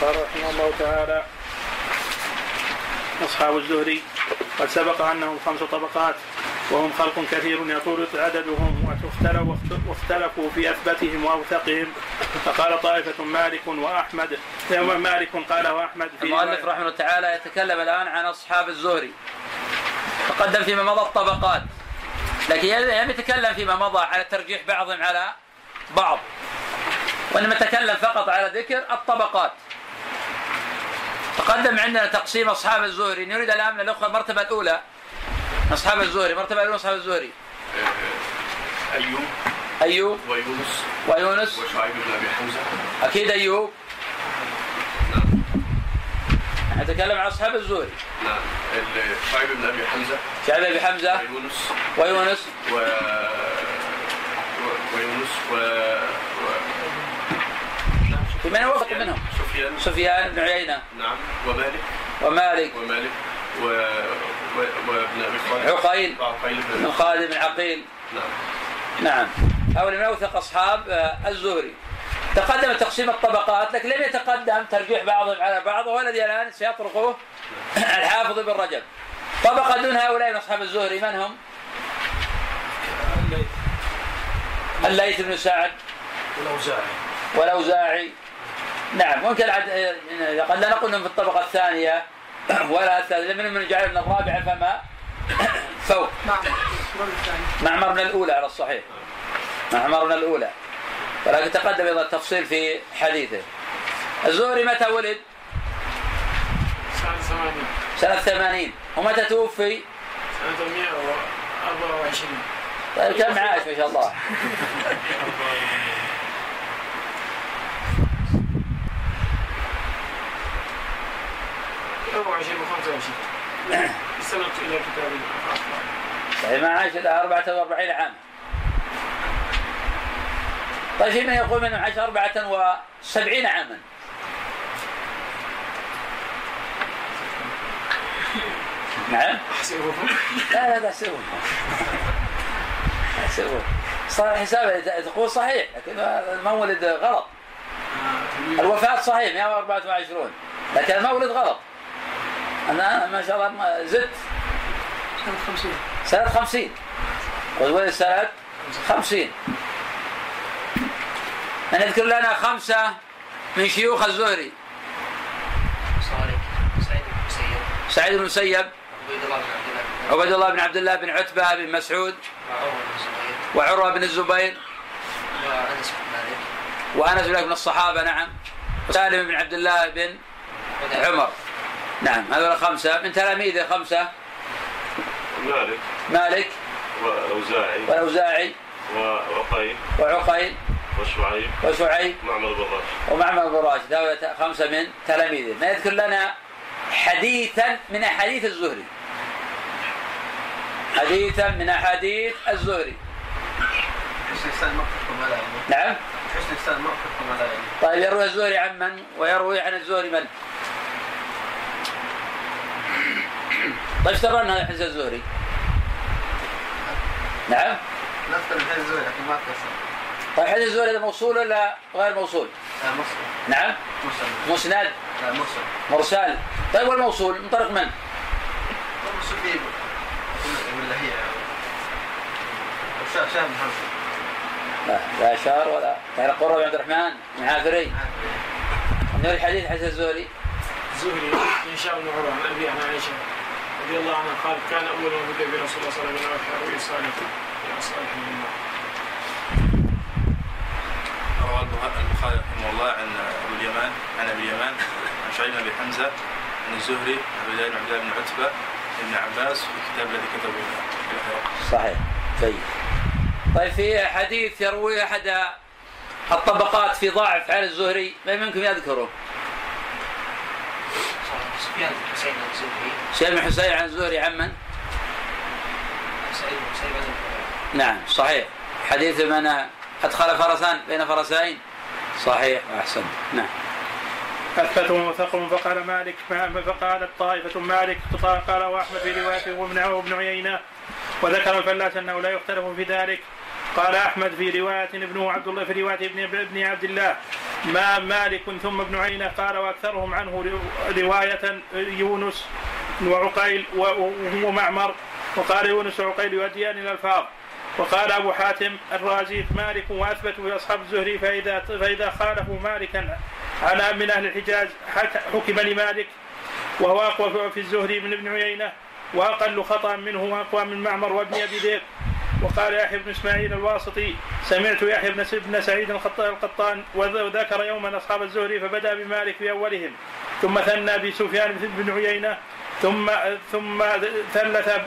قال 0.00 0.22
رحمه 0.22 0.50
الله 0.50 0.72
تعالى. 0.78 1.24
أصحاب 3.24 3.56
الزهري 3.56 4.02
قد 4.58 4.68
سبق 4.68 5.00
أنهم 5.00 5.38
خمس 5.46 5.62
طبقات 5.62 6.14
وهم 6.70 6.92
خلق 6.98 7.24
كثير 7.32 7.58
يطول 7.66 8.06
عددهم 8.14 8.98
واختلفوا 9.88 10.50
في 10.54 10.70
أثبتهم 10.70 11.24
وأوثقهم. 11.24 11.92
فقال 12.44 12.80
طائفة 12.80 13.24
مالك 13.24 13.60
وأحمد 13.66 14.38
مالك 14.80 15.28
قال 15.50 15.68
وأحمد 15.68 16.10
في 16.20 16.26
المؤلف 16.26 16.64
رحمه 16.64 16.80
الله 16.80 16.96
تعالى 16.96 17.34
يتكلم 17.34 17.80
الآن 17.80 18.08
عن 18.08 18.24
أصحاب 18.24 18.68
الزهري. 18.68 19.12
تقدم 20.28 20.64
فيما 20.64 20.82
مضى 20.82 21.00
الطبقات. 21.00 21.62
لكن 22.48 22.68
لم 22.68 23.10
يتكلم 23.10 23.54
فيما 23.54 23.76
مضى 23.76 24.04
على 24.04 24.24
ترجيح 24.24 24.62
بعضهم 24.68 25.02
على 25.02 25.34
بعض. 25.96 26.18
وإنما 27.32 27.54
تكلم 27.54 27.94
فقط 27.94 28.28
على 28.28 28.50
ذكر 28.60 28.78
الطبقات. 28.90 29.52
تقدم 31.38 31.78
عندنا 31.78 32.06
تقسيم 32.06 32.48
أصحاب 32.48 32.84
الزهري. 32.84 33.24
نريد 33.24 33.50
الآن 33.50 33.74
من 33.74 33.80
الأخوة 33.80 34.08
المرتبة 34.08 34.42
الأولى. 34.42 34.80
أصحاب 35.72 36.00
الزهري 36.00 36.32
المرتبة 36.32 36.62
الأولى 36.62 36.76
أصحاب 36.76 36.94
الزهري. 36.94 37.30
أيوب. 38.94 39.24
أيوب. 39.82 40.18
ويونس. 40.28 40.84
ويونس. 41.08 41.58
وشعيب 41.58 41.92
بن 41.92 42.14
أبي 42.14 42.28
حمزة. 42.38 42.60
أكيد 43.02 43.30
أيوب. 43.30 43.70
نعم 45.14 45.42
نتكلم 46.82 47.18
عن 47.18 47.26
أصحاب 47.26 47.54
الزهري. 47.54 47.92
نعم. 48.24 48.38
شعيب 49.32 49.48
بن 49.56 49.68
أبي 49.68 49.86
حمزة. 49.86 50.16
شعيب 50.46 50.64
بن 50.64 50.70
أبي 50.70 50.80
حمزة. 50.80 51.20
ويونس. 51.20 51.70
ويونس. 51.98 52.46
و... 52.72 52.74
ويونس. 54.96 55.28
و... 55.52 55.56
في 58.42 58.50
من 58.50 58.64
وفق 58.64 58.92
منهم؟ 58.92 59.18
سفيان. 59.50 59.78
سفيان 59.78 60.32
بن 60.32 60.40
عيينة. 60.40 60.82
نعم. 60.98 61.16
ومالك. 61.46 61.80
ومالك. 62.22 62.76
ومالك. 62.76 63.10
و... 63.62 63.66
و... 63.66 64.60
وابن 64.88 65.22
أبي 65.24 65.38
خالد. 65.50 65.68
عقيل. 65.68 66.16
عقيل 66.20 66.62
بن 66.74 66.92
خالد 66.92 67.30
بن 67.30 67.36
عقيل. 67.36 67.84
نعم. 68.12 68.30
نعم. 69.02 69.28
هؤلاء 69.76 69.98
من 69.98 70.04
أوثق 70.04 70.36
أصحاب 70.36 70.88
آه، 70.88 71.18
الزهري. 71.28 71.74
تقدم 72.36 72.72
تقسيم 72.72 73.10
الطبقات 73.10 73.72
لكن 73.74 73.88
لم 73.88 74.02
يتقدم 74.02 74.64
ترجيح 74.70 75.04
بعضهم 75.04 75.42
على 75.42 75.60
بعض 75.66 75.86
وهو 75.86 76.00
الذي 76.00 76.24
الآن 76.24 76.52
سيطرقه 76.52 77.16
الحافظ 77.76 78.38
بن 78.38 78.52
رجب. 78.52 78.82
طبقة 79.44 79.82
دون 79.82 79.96
هؤلاء 79.96 80.30
من 80.30 80.36
أصحاب 80.36 80.62
الزهري 80.62 81.00
من 81.00 81.20
هم؟ 81.20 81.36
الليث 84.84 85.20
بن 85.20 85.36
سعد. 85.36 85.70
والأوزاعي. 86.38 86.82
والأوزاعي. 87.34 88.10
نعم 88.96 89.22
ممكن 89.22 89.44
قد 90.48 90.58
لا 90.60 90.70
نقول 90.70 90.90
في 90.90 91.06
الطبقة 91.06 91.40
الثانية 91.40 92.02
ولا 92.70 92.98
الثالثة 92.98 93.34
من 93.34 93.54
من 93.54 93.68
جعل 93.68 93.90
من 93.90 93.96
الرابعة 93.96 94.40
فما 94.44 94.80
فوق. 95.88 96.08
معمر 97.62 97.92
من 97.92 97.98
الأولى 98.00 98.32
على 98.32 98.46
الصحيح. 98.46 98.82
معمر 99.72 100.04
من 100.04 100.12
الأولى. 100.12 100.50
ولكن 101.26 101.50
تقدم 101.50 101.86
أيضا 101.86 102.02
التفصيل 102.02 102.46
في 102.46 102.78
حديثه. 103.00 103.40
الزهري 104.26 104.64
متى 104.64 104.86
ولد؟ 104.86 105.16
سنة 107.02 107.16
ثمانين. 107.16 107.64
سنة 107.96 108.16
ثمانين. 108.16 108.72
ومتى 108.96 109.24
توفي؟ 109.24 109.80
سنة 110.40 110.68
124 110.68 112.38
طيب 112.96 113.12
كم 113.12 113.38
عاش 113.38 113.66
ما 113.66 113.74
شاء 113.76 113.88
الله؟ 113.88 114.12
24 122.14 122.60
و 122.60 122.64
25 122.64 123.02
استمعت 124.20 124.58
إلى 124.66 124.78
كتاب 124.78 125.10
طيب 126.42 126.62
ما 126.62 126.68
عاش 126.68 126.96
الا 126.96 127.22
44 127.22 127.90
عاما 127.90 128.14
طيب 131.00 131.12
في 131.12 131.20
من 131.20 131.32
يقول 131.32 131.62
منه 131.62 131.78
عاش 131.78 131.98
74 131.98 133.46
عاما 133.46 133.78
نعم 139.12 139.38
لا 140.52 140.78
لا 140.78 140.78
تحسبهم 140.78 141.22
تحسبهم 143.22 143.62
صار 144.08 144.36
حساب 144.36 144.82
تقول 145.04 145.30
صحيح 145.30 145.66
لكن 145.76 145.98
المولد 145.98 146.84
غلط 146.84 147.26
الوفاة 148.58 149.00
صحيح 149.00 149.34
124 149.34 150.30
لكن 150.76 150.94
المولد 150.94 151.30
غلط. 151.30 151.56
أنا 152.70 153.06
ما 153.06 153.26
شاء 153.26 153.36
الله 153.36 153.84
زدت. 153.84 154.08
سنة 155.24 155.34
50 155.46 155.72
سنة 156.04 156.28
50 156.28 156.70
وولد 157.60 157.90
سنة 157.90 158.28
50 158.88 159.30
أن 161.72 161.82
يذكر 161.82 162.04
لنا 162.04 162.34
خمسة 162.34 162.94
من 163.56 163.68
شيوخ 163.68 164.04
الزهري. 164.04 164.52
صالح 166.10 166.40
سعيد 166.86 167.02
بن 167.02 167.12
المسيب 167.20 167.58
سعيد 167.90 168.12
بن 168.12 168.20
المسيب 168.20 168.66
عبيد 170.10 170.32
الله 170.32 170.50
بن 170.50 170.60
عبد 170.60 170.76
الله 170.76 170.96
بن 170.96 171.10
عتبة 171.10 171.54
بن 171.54 171.72
مسعود. 171.72 172.14
وعمر 172.54 172.70
بن 172.90 172.92
الزبير. 172.92 173.34
وعروة 173.54 173.90
بن 173.90 174.02
الزبير 174.02 174.56
وأنس 175.46 175.90
بن 175.90 176.12
مالك 176.12 176.38
وأنس 176.96 177.26
بن 177.26 177.46
من 177.46 177.52
الصحابة 177.52 178.02
نعم. 178.02 178.28
وسالم 178.88 179.28
بن 179.28 179.34
عبد 179.34 179.52
الله 179.52 179.88
بن 179.88 180.18
عمر. 180.94 181.30
نعم 182.02 182.24
هذول 182.32 182.56
خمسة. 182.56 183.02
من 183.02 183.12
تلاميذه 183.12 183.66
خمسة. 183.70 184.08
مالك. 185.44 185.78
مالك. 186.10 186.48
والاوزاعي 187.04 187.80
والأوزاعي 187.88 188.52
وعقيل. 188.96 189.76
وعقيل. 189.98 190.54
وشعيب. 191.00 191.50
وشعيب. 191.64 192.16
معمر 192.24 192.52
بن 192.52 192.62
راشد. 192.62 193.12
ومعمر 193.12 193.48
بن 193.48 193.56
راشد. 193.56 193.94
هؤلاء 193.94 194.36
خمسة 194.40 194.70
من 194.70 194.86
تلاميذه. 195.08 195.54
ما 195.60 195.66
يذكر 195.66 195.92
لنا 195.92 196.34
حديثا 196.92 197.78
من 197.88 198.04
أحاديث 198.04 198.44
الزهري. 198.44 198.84
حديثا 200.96 201.48
من 201.48 201.68
أحاديث 201.68 202.34
الزهري. 202.48 202.94
حسن 204.30 204.48
الإنسان 204.48 204.74
موقفكم 204.74 205.24
على 205.24 205.36
نعم. 205.68 205.96
حسن 206.34 206.52
الإنسان 206.52 206.82
موقفكم 206.82 207.24
على 207.32 207.48
طيب 207.82 208.02
يروي 208.02 208.24
الزهري 208.24 208.58
عن 208.58 208.78
من؟ 208.78 209.02
ويروي 209.18 209.60
عن 209.60 209.74
الزهري 209.74 210.10
من؟ 210.10 210.24
طيب 214.04 214.14
اشترى 214.14 214.38
هذا 214.38 214.64
حديث 214.64 214.80
الزهري 214.80 215.22
نعم؟ 217.48 217.76
نذكر 218.30 218.56
الحين 218.56 218.84
الزوجة 218.84 219.00
لكن 219.00 219.26
ما 219.28 219.38
طيب 220.36 220.46
حديث 220.46 220.68
الزهري 220.68 220.90
هذا 220.90 220.98
موصول 220.98 221.38
ولا 221.38 221.76
غير 221.94 222.14
موصول؟ 222.14 222.48
لا 222.84 222.90
مصر 222.90 223.16
نعم؟ 223.48 223.74
مرسل 224.04 224.52
مسند؟ 224.52 224.90
لا 225.22 225.32
مرسل 225.32 225.60
مرسال. 225.90 226.38
طيب 226.74 226.88
والموصول 226.88 227.40
من 227.40 227.48
طريق 227.48 227.70
من؟ 227.70 227.90
مرسل 229.16 229.36
في 229.42 229.48
ولا 230.78 230.94
هي؟ 231.00 231.10
شاه 233.14 233.24
محمد. 233.24 233.72
لا 234.88 234.98
لا 235.20 235.36
شهر 235.44 235.68
ولا. 235.68 235.96
كان 236.16 236.30
قرة 236.30 236.56
بن 236.56 236.62
عبد 236.62 236.74
الرحمن 236.74 237.12
المعافري 237.38 237.92
نوري 239.24 239.40
حديث 239.40 239.68
حديث 239.68 239.82
الزهري 239.82 240.28
الزهري 240.94 241.32
إن 241.72 241.76
شاء 241.76 241.98
الله 241.98 242.12
عمر 242.12 242.30
عن 242.30 242.56
ابي 242.56 242.68
عن 242.68 242.76
عائشه 242.90 243.12
رضي 243.90 243.98
الله 243.98 244.16
عنها 244.16 244.34
قال 244.44 244.56
كان 244.70 244.86
أول 244.86 245.10
ما 245.10 245.32
بدأ 245.32 245.50
برسول 245.50 245.78
الله 245.82 245.90
صلى 245.90 246.02
الله 246.02 246.10
عليه 246.10 246.20
وسلم 246.20 246.72
من 246.72 246.78
صالح 246.78 247.14
يا 247.68 247.80
صالح 247.80 248.10
من 248.16 248.26
الله 248.34 248.52
روى 251.42 251.60
البخاري 252.00 252.36
رحمه 252.36 252.70
الله 252.70 252.90
عن 252.92 253.08
أبو 253.44 253.54
اليمان 253.60 253.90
عن 254.18 254.28
أبي 254.28 254.42
اليمان 254.42 254.74
عن 255.26 255.32
شعيب 255.36 255.52
بن 255.52 255.58
أبي 255.58 255.70
حمزة 255.72 256.10
عن 256.68 256.76
الزهري 256.76 257.18
عن 257.18 257.50
عبد 257.50 257.58
الله 257.58 257.68
بن 257.68 257.76
عبد 257.76 257.90
الله 257.90 257.98
بن 257.98 258.10
عتبة 258.10 258.50
بن 259.02 259.14
عباس 259.14 259.58
في 259.60 259.68
الكتاب 259.80 260.06
الذي 260.14 260.26
كتبه. 260.38 260.62
صحيح 261.72 261.98
جيد 262.40 262.62
طيب 263.54 263.72
في 263.72 264.06
حديث 264.06 264.60
يروي 264.60 265.04
أحد 265.04 265.46
الطبقات 266.32 266.96
في 266.96 267.08
ضعف 267.08 267.50
عن 267.50 267.62
الزهري 267.62 268.14
من 268.26 268.40
منكم 268.40 268.64
يذكره؟ 268.64 269.08
سفيان 271.60 271.90
بن 271.90 272.12
حسين 272.14 272.34
الزهري. 272.52 272.92
سعيد 273.14 273.34
بن 273.34 273.42
حسين 273.42 273.72
عن 273.72 273.84
الزهري 273.84 274.18
عن 274.18 274.38
من؟ 274.38 274.52
سعيد 276.32 276.52
بن 276.52 276.74
حسين 276.74 276.90
بن 276.90 277.78
نعم 277.78 277.96
صحيح. 278.08 278.44
حديث 278.90 279.20
من 279.20 279.46
أدخل 280.04 280.38
فرسان 280.38 280.80
بين 280.88 281.04
فرسين؟ 281.04 281.58
صحيح 282.24 282.60
أحسن. 282.78 283.02
نعم. 283.32 283.46
أثبتهم 284.58 285.08
وثقهم 285.08 285.48
فقال 285.48 285.86
مالك 285.86 286.14
فقالت 286.66 287.10
طائفة 287.18 287.60
مالك 287.60 287.98
قال 288.48 288.64
وأحمد 288.64 288.98
في 288.98 289.20
روايته 289.20 289.52
وابن 289.52 289.78
وابن 289.78 290.12
عيينة 290.12 290.60
وذكر 291.22 291.58
الفلاس 291.58 291.96
أنه 291.96 292.20
لا 292.20 292.30
يختلف 292.30 292.64
في 292.76 292.82
ذلك. 292.82 293.20
قال 293.76 293.94
أحمد 293.94 294.30
في 294.38 294.60
رواية 294.60 294.88
ابنه 294.94 295.32
عبد 295.32 295.48
الله 295.48 295.64
في 295.64 295.82
رواية 295.82 296.06
ابن 296.06 296.22
ابن 296.22 296.62
عبد 296.62 296.84
الله 296.84 297.16
ما 297.64 297.98
مالك 297.98 298.42
ثم 298.62 298.80
ابن 298.80 298.96
عينه 298.96 299.28
قال 299.38 299.56
وأكثرهم 299.58 300.14
عنه 300.14 300.60
رواية 300.96 301.60
يونس 301.74 302.46
وعقيل 303.06 303.64
ومعمر 304.44 304.94
وقال 305.36 305.66
يونس 305.66 306.00
وعقيل 306.00 306.34
يؤديان 306.34 306.78
الألفاظ. 306.78 307.24
وقال 307.78 308.12
أبو 308.12 308.32
حاتم 308.32 308.76
الرازي 308.92 309.44
مالك 309.56 309.84
واثبتوا 309.90 310.44
في 310.44 310.56
أصحاب 310.56 310.80
الزهري 310.80 311.18
فاذا 311.18 311.58
فإذا 311.60 312.10
خالفوا 312.10 312.58
مالكا 312.64 313.18
على 313.62 313.92
من 313.92 314.10
أهل 314.10 314.26
الحجاز 314.26 314.68
حكم 315.32 315.60
لمالك 315.60 316.06
وهو 316.80 317.00
أقوى 317.00 317.50
في 317.50 317.60
الزهري 317.60 318.00
من 318.00 318.12
ابن 318.12 318.28
عيينة 318.28 318.72
وأقل 319.14 319.62
خطأ 319.62 319.96
منه 319.96 320.22
وأقوى 320.22 320.64
من 320.64 320.82
معمر 320.82 321.12
وابن 321.12 321.34
أبي 321.34 321.58
ذئب. 321.58 321.80
وقال 322.42 322.74
يحيى 322.74 322.98
بن 322.98 323.10
إسماعيل 323.10 323.52
الواسطي 323.52 324.14
سمعت 324.44 324.82
يحيى 324.82 325.10
بن 325.32 325.60
سعيد 325.60 325.90
القطان 326.18 326.82
وذكر 326.94 327.64
يوما 327.64 327.96
أصحاب 327.96 328.22
الزهري 328.22 328.60
فبدأ 328.60 328.94
بمالك 328.94 329.36
في 329.36 329.50
أولهم. 329.50 329.92
ثم 330.42 330.60
ثنى 330.60 330.98
بسفيان 330.98 331.52
بن 331.78 331.92
عيينة. 331.92 332.38
ثم 332.82 333.10
ثم 333.52 333.82
ثلث 334.34 334.80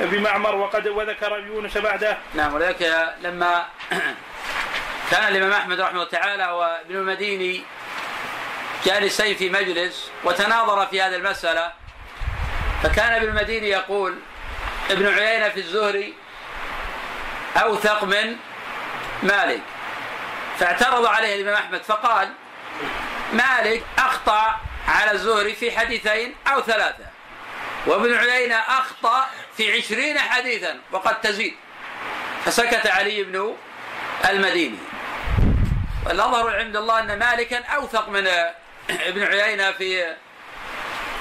بمعمر 0.00 0.54
وقد 0.54 0.88
وذكر 0.88 1.38
يونس 1.38 1.78
بعده. 1.78 2.16
نعم 2.34 2.54
ولذلك 2.54 3.12
لما 3.22 3.66
كان 5.10 5.28
الإمام 5.28 5.52
أحمد 5.52 5.80
رحمه 5.80 5.92
الله 5.92 6.10
تعالى 6.10 6.46
وابن 6.46 6.96
المديني 6.96 7.62
جالسين 8.84 9.36
في 9.36 9.50
مجلس 9.50 10.10
وتناظر 10.24 10.86
في 10.86 11.02
هذه 11.02 11.14
المسألة 11.14 11.72
فكان 12.82 13.12
ابن 13.12 13.28
المديني 13.28 13.68
يقول 13.68 14.14
ابن 14.90 15.06
عيينة 15.06 15.48
في 15.48 15.60
الزهري 15.60 16.14
اوثق 17.56 18.04
من 18.04 18.36
مالك. 19.22 19.62
فاعترض 20.58 21.06
عليه 21.06 21.34
الإمام 21.34 21.54
أحمد 21.54 21.82
فقال 21.82 22.28
مالك 23.32 23.82
أخطأ 23.98 24.60
على 24.88 25.12
الزهري 25.12 25.54
في 25.54 25.78
حديثين 25.78 26.34
أو 26.46 26.60
ثلاثة 26.60 27.04
وابن 27.86 28.14
عيينة 28.14 28.56
أخطأ 28.56 29.26
في 29.56 29.76
عشرين 29.76 30.18
حديثا 30.18 30.80
وقد 30.92 31.20
تزيد. 31.20 31.54
فسكت 32.44 32.86
علي 32.86 33.22
بن 33.22 33.54
المديني. 34.30 34.78
والأظهر 36.06 36.56
عند 36.56 36.76
الله 36.76 37.00
أن 37.00 37.18
مالكا 37.18 37.64
أوثق 37.64 38.08
من 38.08 38.26
ابن 38.90 39.22
عيينة 39.22 39.72
في 39.72 40.14